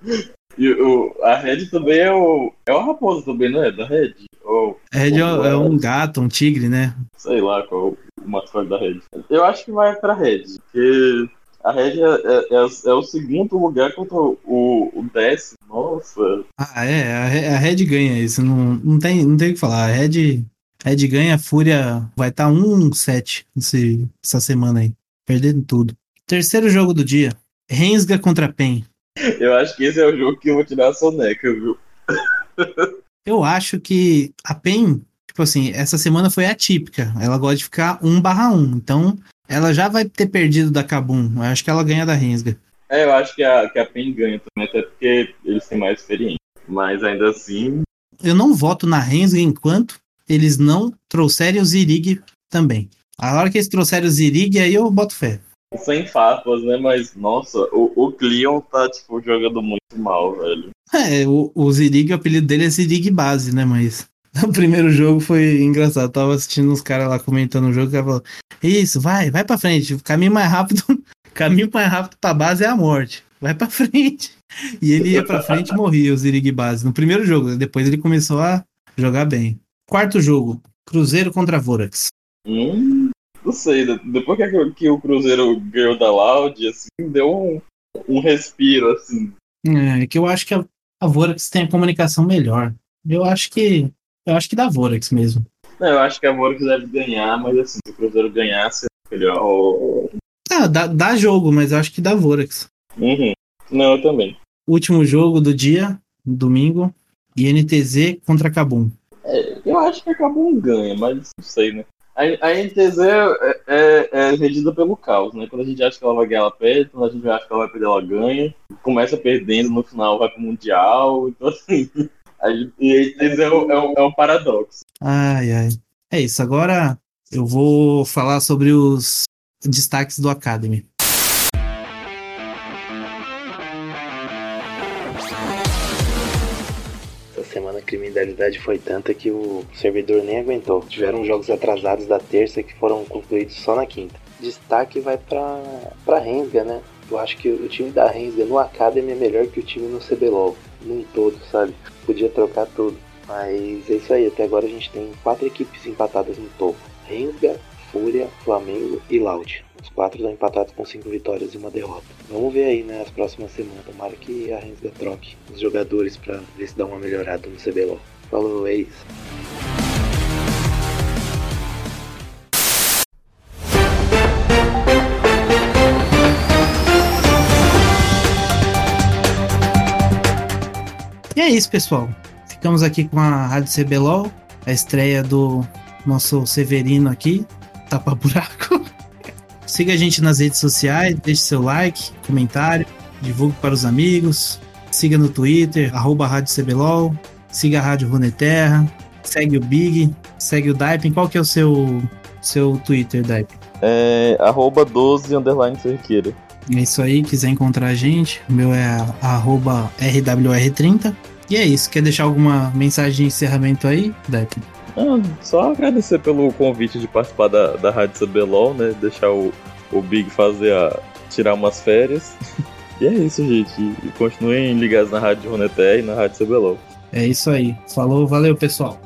E 0.57 0.69
o, 0.69 1.13
a 1.21 1.35
Red 1.35 1.65
também 1.65 1.99
é 1.99 2.13
o. 2.13 2.53
É 2.65 2.71
o 2.71 2.79
Raposa 2.85 3.25
também, 3.25 3.51
não 3.51 3.61
é? 3.61 3.73
Da 3.73 3.85
Red? 3.85 4.13
Ou 4.41 4.79
Red 4.89 5.15
é, 5.15 5.19
é 5.19 5.55
um 5.57 5.77
gato, 5.77 6.21
um 6.21 6.29
tigre, 6.29 6.69
né? 6.69 6.95
sei 7.17 7.41
lá 7.41 7.61
qual 7.67 7.89
o 7.89 7.97
o 8.25 8.29
mascote 8.29 8.69
da 8.69 8.77
Red. 8.79 9.01
Eu 9.29 9.43
acho 9.43 9.65
que 9.65 9.71
vai 9.71 9.95
pra 9.97 10.13
Red, 10.13 10.43
porque 10.71 11.27
a 11.63 11.71
Red 11.73 12.01
é, 12.01 12.05
é, 12.05 12.37
é, 12.51 12.89
é 12.89 12.93
o 12.93 13.03
segundo 13.03 13.57
lugar 13.57 13.93
contra 13.93 14.15
o, 14.15 14.37
o 14.95 15.05
décimo. 15.13 15.57
Nossa. 15.67 16.21
Ah, 16.57 16.85
é, 16.85 17.13
a, 17.51 17.55
a 17.55 17.59
Red 17.59 17.83
ganha 17.85 18.17
isso. 18.19 18.41
Não, 18.41 18.75
não, 18.81 18.97
tem, 18.97 19.25
não 19.25 19.35
tem 19.35 19.51
o 19.51 19.53
que 19.53 19.59
falar. 19.59 19.83
A 19.89 19.91
Red, 19.91 20.45
Red 20.83 21.07
ganha, 21.07 21.37
Fúria 21.37 22.09
vai 22.15 22.29
estar 22.29 22.45
tá 22.45 22.51
1-7 22.51 23.45
essa 24.23 24.39
semana 24.39 24.81
aí. 24.81 24.93
Perdendo 25.25 25.63
tudo. 25.63 25.95
Terceiro 26.27 26.69
jogo 26.69 26.93
do 26.93 27.03
dia. 27.03 27.31
Rensga 27.69 28.19
contra 28.19 28.51
PEN. 28.51 28.85
Eu 29.39 29.53
acho 29.55 29.75
que 29.75 29.85
esse 29.85 29.99
é 29.99 30.05
o 30.05 30.15
jogo 30.15 30.39
que 30.39 30.49
eu 30.49 30.55
vou 30.55 30.65
tirar 30.65 30.89
a 30.89 30.93
soneca, 30.93 31.51
viu? 31.51 31.77
eu 33.25 33.43
acho 33.43 33.79
que 33.79 34.33
a 34.43 34.53
PEN, 34.53 35.01
tipo 35.27 35.41
assim, 35.41 35.71
essa 35.71 35.97
semana 35.97 36.29
foi 36.29 36.45
atípica. 36.45 37.13
Ela 37.19 37.37
gosta 37.37 37.57
de 37.57 37.63
ficar 37.63 37.99
1 38.03 38.21
barra 38.21 38.51
1. 38.51 38.75
Então, 38.75 39.17
ela 39.47 39.73
já 39.73 39.87
vai 39.87 40.05
ter 40.05 40.27
perdido 40.27 40.69
da 40.69 40.83
Kabum. 40.83 41.31
Eu 41.35 41.43
acho 41.43 41.63
que 41.63 41.69
ela 41.69 41.83
ganha 41.83 42.05
da 42.05 42.13
Rensga. 42.13 42.57
É, 42.89 43.03
eu 43.03 43.13
acho 43.13 43.35
que 43.35 43.43
a, 43.43 43.67
que 43.69 43.79
a 43.79 43.85
PEN 43.85 44.13
ganha 44.13 44.39
também, 44.39 44.69
até 44.69 44.81
porque 44.83 45.33
eles 45.43 45.67
têm 45.67 45.77
mais 45.77 45.99
experiência. 45.99 46.39
Mas 46.67 47.03
ainda 47.03 47.29
assim. 47.29 47.81
Eu 48.23 48.35
não 48.35 48.53
voto 48.53 48.85
na 48.85 48.99
Rensga 48.99 49.39
enquanto 49.39 49.97
eles 50.27 50.57
não 50.57 50.93
trouxerem 51.09 51.61
o 51.61 51.65
Zirig 51.65 52.21
também. 52.49 52.89
A 53.17 53.37
hora 53.37 53.49
que 53.49 53.57
eles 53.57 53.69
trouxerem 53.69 54.07
o 54.07 54.11
Zirig, 54.11 54.59
aí 54.59 54.73
eu 54.73 54.89
boto 54.91 55.15
fé. 55.15 55.39
Sem 55.77 56.05
farpas, 56.05 56.63
né? 56.63 56.77
Mas, 56.77 57.15
nossa, 57.15 57.57
o, 57.71 57.91
o 57.95 58.11
Cleon 58.11 58.61
tá, 58.61 58.89
tipo, 58.89 59.21
jogando 59.21 59.61
muito 59.61 59.97
mal, 59.97 60.35
velho. 60.35 60.69
É, 60.93 61.27
o, 61.27 61.51
o 61.53 61.71
Zirig, 61.71 62.11
o 62.11 62.15
apelido 62.15 62.47
dele 62.47 62.65
é 62.65 62.69
Zirig 62.69 63.09
base, 63.11 63.53
né? 63.53 63.65
Mas 63.65 64.07
no 64.41 64.51
primeiro 64.51 64.89
jogo 64.89 65.19
foi 65.19 65.61
engraçado. 65.61 66.11
tava 66.11 66.33
assistindo 66.33 66.71
os 66.71 66.81
caras 66.81 67.09
lá 67.09 67.19
comentando 67.19 67.67
o 67.67 67.73
jogo, 67.73 67.87
o 67.87 67.91
cara 67.91 68.03
falou: 68.03 68.23
Isso, 68.61 68.99
vai, 68.99 69.31
vai 69.31 69.43
pra 69.43 69.57
frente. 69.57 69.93
O 69.93 70.03
caminho 70.03 70.31
mais 70.31 70.49
rápido, 70.49 70.83
caminho 71.33 71.69
mais 71.73 71.89
rápido 71.89 72.17
pra 72.19 72.33
base 72.33 72.63
é 72.63 72.67
a 72.67 72.75
morte. 72.75 73.23
Vai 73.39 73.53
pra 73.53 73.67
frente. 73.69 74.31
E 74.81 74.91
ele 74.91 75.09
ia 75.09 75.25
pra 75.25 75.41
frente 75.41 75.69
e 75.69 75.75
morria, 75.75 76.13
o 76.13 76.17
Zirig 76.17 76.51
base. 76.51 76.85
No 76.85 76.93
primeiro 76.93 77.25
jogo, 77.25 77.55
depois 77.55 77.87
ele 77.87 77.97
começou 77.97 78.39
a 78.39 78.63
jogar 78.97 79.25
bem. 79.25 79.59
Quarto 79.89 80.19
jogo, 80.19 80.61
Cruzeiro 80.85 81.31
contra 81.31 81.59
Vorax. 81.59 82.07
Hum, 82.47 83.09
não 83.43 83.51
sei, 83.51 83.85
depois 84.03 84.37
que, 84.37 84.71
que 84.71 84.89
o 84.89 84.99
Cruzeiro 84.99 85.59
ganhou 85.59 85.97
da 85.97 86.11
Loud, 86.11 86.67
assim, 86.67 87.11
deu 87.11 87.31
um, 87.31 87.61
um 88.07 88.19
respiro, 88.19 88.91
assim. 88.91 89.33
É, 89.65 90.03
é, 90.03 90.07
que 90.07 90.17
eu 90.17 90.25
acho 90.25 90.45
que 90.45 90.53
a, 90.53 90.65
a 91.01 91.07
Vorax 91.07 91.49
tem 91.49 91.63
a 91.63 91.69
comunicação 91.69 92.25
melhor. 92.25 92.73
Eu 93.07 93.23
acho 93.23 93.51
que. 93.51 93.91
Eu 94.27 94.35
acho 94.35 94.49
que 94.49 94.55
dá 94.55 94.67
Vorax 94.67 95.11
mesmo. 95.11 95.45
Não, 95.79 95.87
eu 95.87 95.99
acho 95.99 96.19
que 96.19 96.25
a 96.25 96.31
Vorax 96.31 96.59
deve 96.61 96.87
ganhar, 96.87 97.37
mas 97.37 97.57
assim, 97.57 97.79
se 97.85 97.91
o 97.91 97.95
Cruzeiro 97.95 98.31
ganhasse, 98.31 98.87
melhor. 99.11 100.09
Ah, 100.51 100.67
dá, 100.67 100.87
dá 100.87 101.15
jogo, 101.15 101.51
mas 101.51 101.71
eu 101.71 101.77
acho 101.77 101.91
que 101.91 102.01
dá 102.01 102.15
Vorax. 102.15 102.67
Uhum. 102.97 103.33
Não, 103.69 103.95
eu 103.95 104.01
também. 104.01 104.37
Último 104.67 105.05
jogo 105.05 105.39
do 105.39 105.53
dia, 105.53 105.99
domingo, 106.25 106.93
INTZ 107.37 108.17
contra 108.25 108.49
Cabum. 108.49 108.89
Eu 109.75 109.79
acho 109.79 110.03
que 110.03 110.09
a 110.09 110.15
Cabum 110.15 110.59
ganha, 110.59 110.95
mas 110.95 111.17
não 111.37 111.43
sei, 111.43 111.73
né? 111.73 111.85
A, 112.15 112.23
a 112.47 112.53
NTZ 112.53 112.97
é, 112.99 113.61
é, 113.67 114.09
é, 114.11 114.31
regida 114.35 114.73
pelo 114.73 114.95
caos, 114.95 115.33
né? 115.33 115.47
Quando 115.49 115.63
a 115.63 115.65
gente 115.65 115.83
acha 115.83 115.99
que 115.99 116.05
ela 116.05 116.15
vai 116.15 116.25
ganhar, 116.25 116.41
ela 116.41 116.51
perde. 116.51 116.89
Quando 116.89 117.09
a 117.09 117.13
gente 117.13 117.29
acha 117.29 117.45
que 117.45 117.53
ela 117.53 117.63
vai 117.63 117.71
perder, 117.71 117.85
ela 117.85 118.01
ganha. 118.01 118.55
Começa 118.81 119.17
perdendo, 119.17 119.69
no 119.69 119.83
final 119.83 120.17
vai 120.17 120.29
pro 120.29 120.41
Mundial. 120.41 121.27
Então, 121.27 121.49
assim, 121.49 121.89
a, 122.41 122.49
gente, 122.51 122.73
a 122.79 123.25
NTZ 123.25 123.39
é, 123.39 123.49
um, 123.49 123.71
é, 123.71 123.79
um, 123.79 123.93
é 123.97 124.03
um 124.03 124.13
paradoxo. 124.13 124.85
Ai, 125.01 125.51
ai. 125.51 125.69
É 126.09 126.21
isso. 126.21 126.41
Agora 126.41 126.97
eu 127.29 127.45
vou 127.45 128.05
falar 128.05 128.39
sobre 128.39 128.71
os 128.71 129.23
destaques 129.61 130.17
do 130.17 130.29
Academy. 130.29 130.85
Criminalidade 138.35 138.59
foi 138.59 138.77
tanta 138.77 139.13
que 139.13 139.31
o 139.31 139.63
servidor 139.73 140.21
nem 140.23 140.39
aguentou. 140.39 140.81
Tiveram 140.81 141.25
jogos 141.25 141.49
atrasados 141.49 142.05
da 142.05 142.19
terça 142.19 142.61
que 142.61 142.73
foram 142.75 143.05
concluídos 143.05 143.55
só 143.55 143.75
na 143.75 143.85
quinta. 143.85 144.15
Destaque 144.39 144.99
vai 144.99 145.17
para 145.17 145.61
para 146.05 146.19
Rensga, 146.19 146.63
né? 146.63 146.81
Eu 147.09 147.17
acho 147.17 147.37
que 147.37 147.49
o 147.49 147.67
time 147.67 147.89
da 147.91 148.07
Rensga 148.07 148.45
no 148.45 148.59
Academy 148.59 149.13
é 149.13 149.15
melhor 149.15 149.47
que 149.47 149.59
o 149.59 149.63
time 149.63 149.87
no 149.87 149.99
CBLOL, 149.99 150.55
num 150.81 151.03
todo, 151.13 151.37
sabe? 151.51 151.73
Podia 152.05 152.29
trocar 152.29 152.67
tudo. 152.67 152.97
Mas 153.27 153.89
é 153.89 153.93
isso 153.93 154.13
aí, 154.13 154.27
até 154.27 154.43
agora 154.43 154.65
a 154.65 154.69
gente 154.69 154.91
tem 154.91 155.11
quatro 155.23 155.47
equipes 155.47 155.85
empatadas 155.85 156.37
no 156.37 156.49
topo. 156.57 156.77
Rensga, 157.07 157.59
Fúria, 157.91 158.27
Flamengo 158.43 159.01
e 159.09 159.19
Loud. 159.19 159.63
Os 159.81 159.89
quatro 159.89 160.17
estão 160.17 160.31
empatados 160.31 160.73
com 160.73 160.83
cinco 160.83 161.09
vitórias 161.09 161.53
e 161.53 161.57
uma 161.57 161.69
derrota. 161.69 162.03
Vamos 162.29 162.53
ver 162.53 162.65
aí 162.65 162.83
né, 162.83 162.99
nas 162.99 163.09
próximas 163.11 163.51
semanas. 163.51 163.85
Tomara 163.85 164.13
que 164.13 164.51
a 164.51 164.59
Rensga 164.59 164.91
troque 164.97 165.37
os 165.53 165.59
jogadores 165.59 166.17
para 166.17 166.41
ver 166.57 166.67
se 166.67 166.75
dá 166.75 166.85
uma 166.85 166.99
melhorada 166.99 167.47
no 167.47 167.55
CBLOL. 167.55 167.99
Falou, 168.29 168.67
é 168.67 168.75
isso. 168.75 169.05
E 181.35 181.41
é 181.41 181.49
isso, 181.49 181.69
pessoal. 181.69 182.09
Ficamos 182.47 182.81
aqui 182.81 183.03
com 183.03 183.19
a 183.19 183.45
Rádio 183.45 183.71
CBLOL, 183.83 184.31
a 184.65 184.71
estreia 184.71 185.21
do 185.21 185.67
nosso 186.05 186.45
Severino 186.47 187.09
aqui, 187.09 187.45
tapa 187.89 188.15
buraco. 188.15 188.81
Siga 189.67 189.93
a 189.93 189.97
gente 189.97 190.21
nas 190.21 190.39
redes 190.39 190.59
sociais, 190.59 191.15
deixe 191.23 191.41
seu 191.41 191.61
like, 191.61 192.11
comentário, 192.25 192.85
divulgue 193.21 193.55
para 193.61 193.73
os 193.73 193.83
amigos. 193.83 194.59
Siga 194.89 195.17
no 195.17 195.27
Twitter, 195.27 195.93
arroba 195.93 196.25
Rádio 196.25 196.55
CBLOL. 196.55 197.13
Siga 197.55 197.79
a 197.79 197.81
Rádio 197.81 198.09
Runeterra. 198.09 198.85
Segue 199.23 199.55
o 199.55 199.61
Big, 199.61 200.13
segue 200.37 200.71
o 200.71 200.73
Daipen. 200.73 201.13
Qual 201.13 201.29
que 201.29 201.37
é 201.37 201.41
o 201.41 201.45
seu, 201.45 202.03
seu 202.41 202.77
Twitter, 202.85 203.25
Daipen? 203.25 203.57
É 203.81 204.35
arroba 204.41 204.83
12 204.83 205.33
underline 205.33 205.79
cerqueira. 205.79 206.33
É 206.69 206.81
isso 206.81 207.01
aí, 207.01 207.23
quiser 207.23 207.47
encontrar 207.47 207.87
a 207.87 207.93
gente, 207.93 208.41
o 208.49 208.51
meu 208.51 208.73
é 208.73 208.97
arroba 209.21 209.89
RWR30. 209.97 211.15
E 211.49 211.55
é 211.55 211.63
isso, 211.63 211.89
quer 211.89 212.01
deixar 212.01 212.25
alguma 212.25 212.71
mensagem 212.75 213.15
de 213.15 213.23
encerramento 213.23 213.87
aí, 213.87 214.13
Daipen? 214.27 214.61
Ah, 214.97 215.21
só 215.41 215.71
agradecer 215.71 216.19
pelo 216.19 216.51
convite 216.51 216.99
de 216.99 217.07
participar 217.07 217.47
da, 217.47 217.77
da 217.77 217.89
Rádio 217.89 218.27
CBLOL, 218.27 218.73
né? 218.73 218.93
Deixar 218.99 219.31
o, 219.31 219.53
o 219.93 220.01
Big 220.01 220.29
fazer 220.29 220.73
a. 220.73 220.99
tirar 221.29 221.53
umas 221.53 221.79
férias. 221.79 222.35
e 222.99 223.07
é 223.07 223.13
isso, 223.13 223.47
gente. 223.47 223.81
E 223.81 224.11
continuem 224.17 224.77
ligados 224.77 225.09
na 225.09 225.19
Rádio 225.19 225.51
Runeterra 225.51 225.99
e 225.99 226.01
na 226.01 226.15
Rádio 226.15 226.45
CBLOL. 226.45 226.77
É 227.11 227.25
isso 227.25 227.49
aí. 227.49 227.75
Falou, 227.87 228.27
valeu, 228.27 228.55
pessoal. 228.55 228.99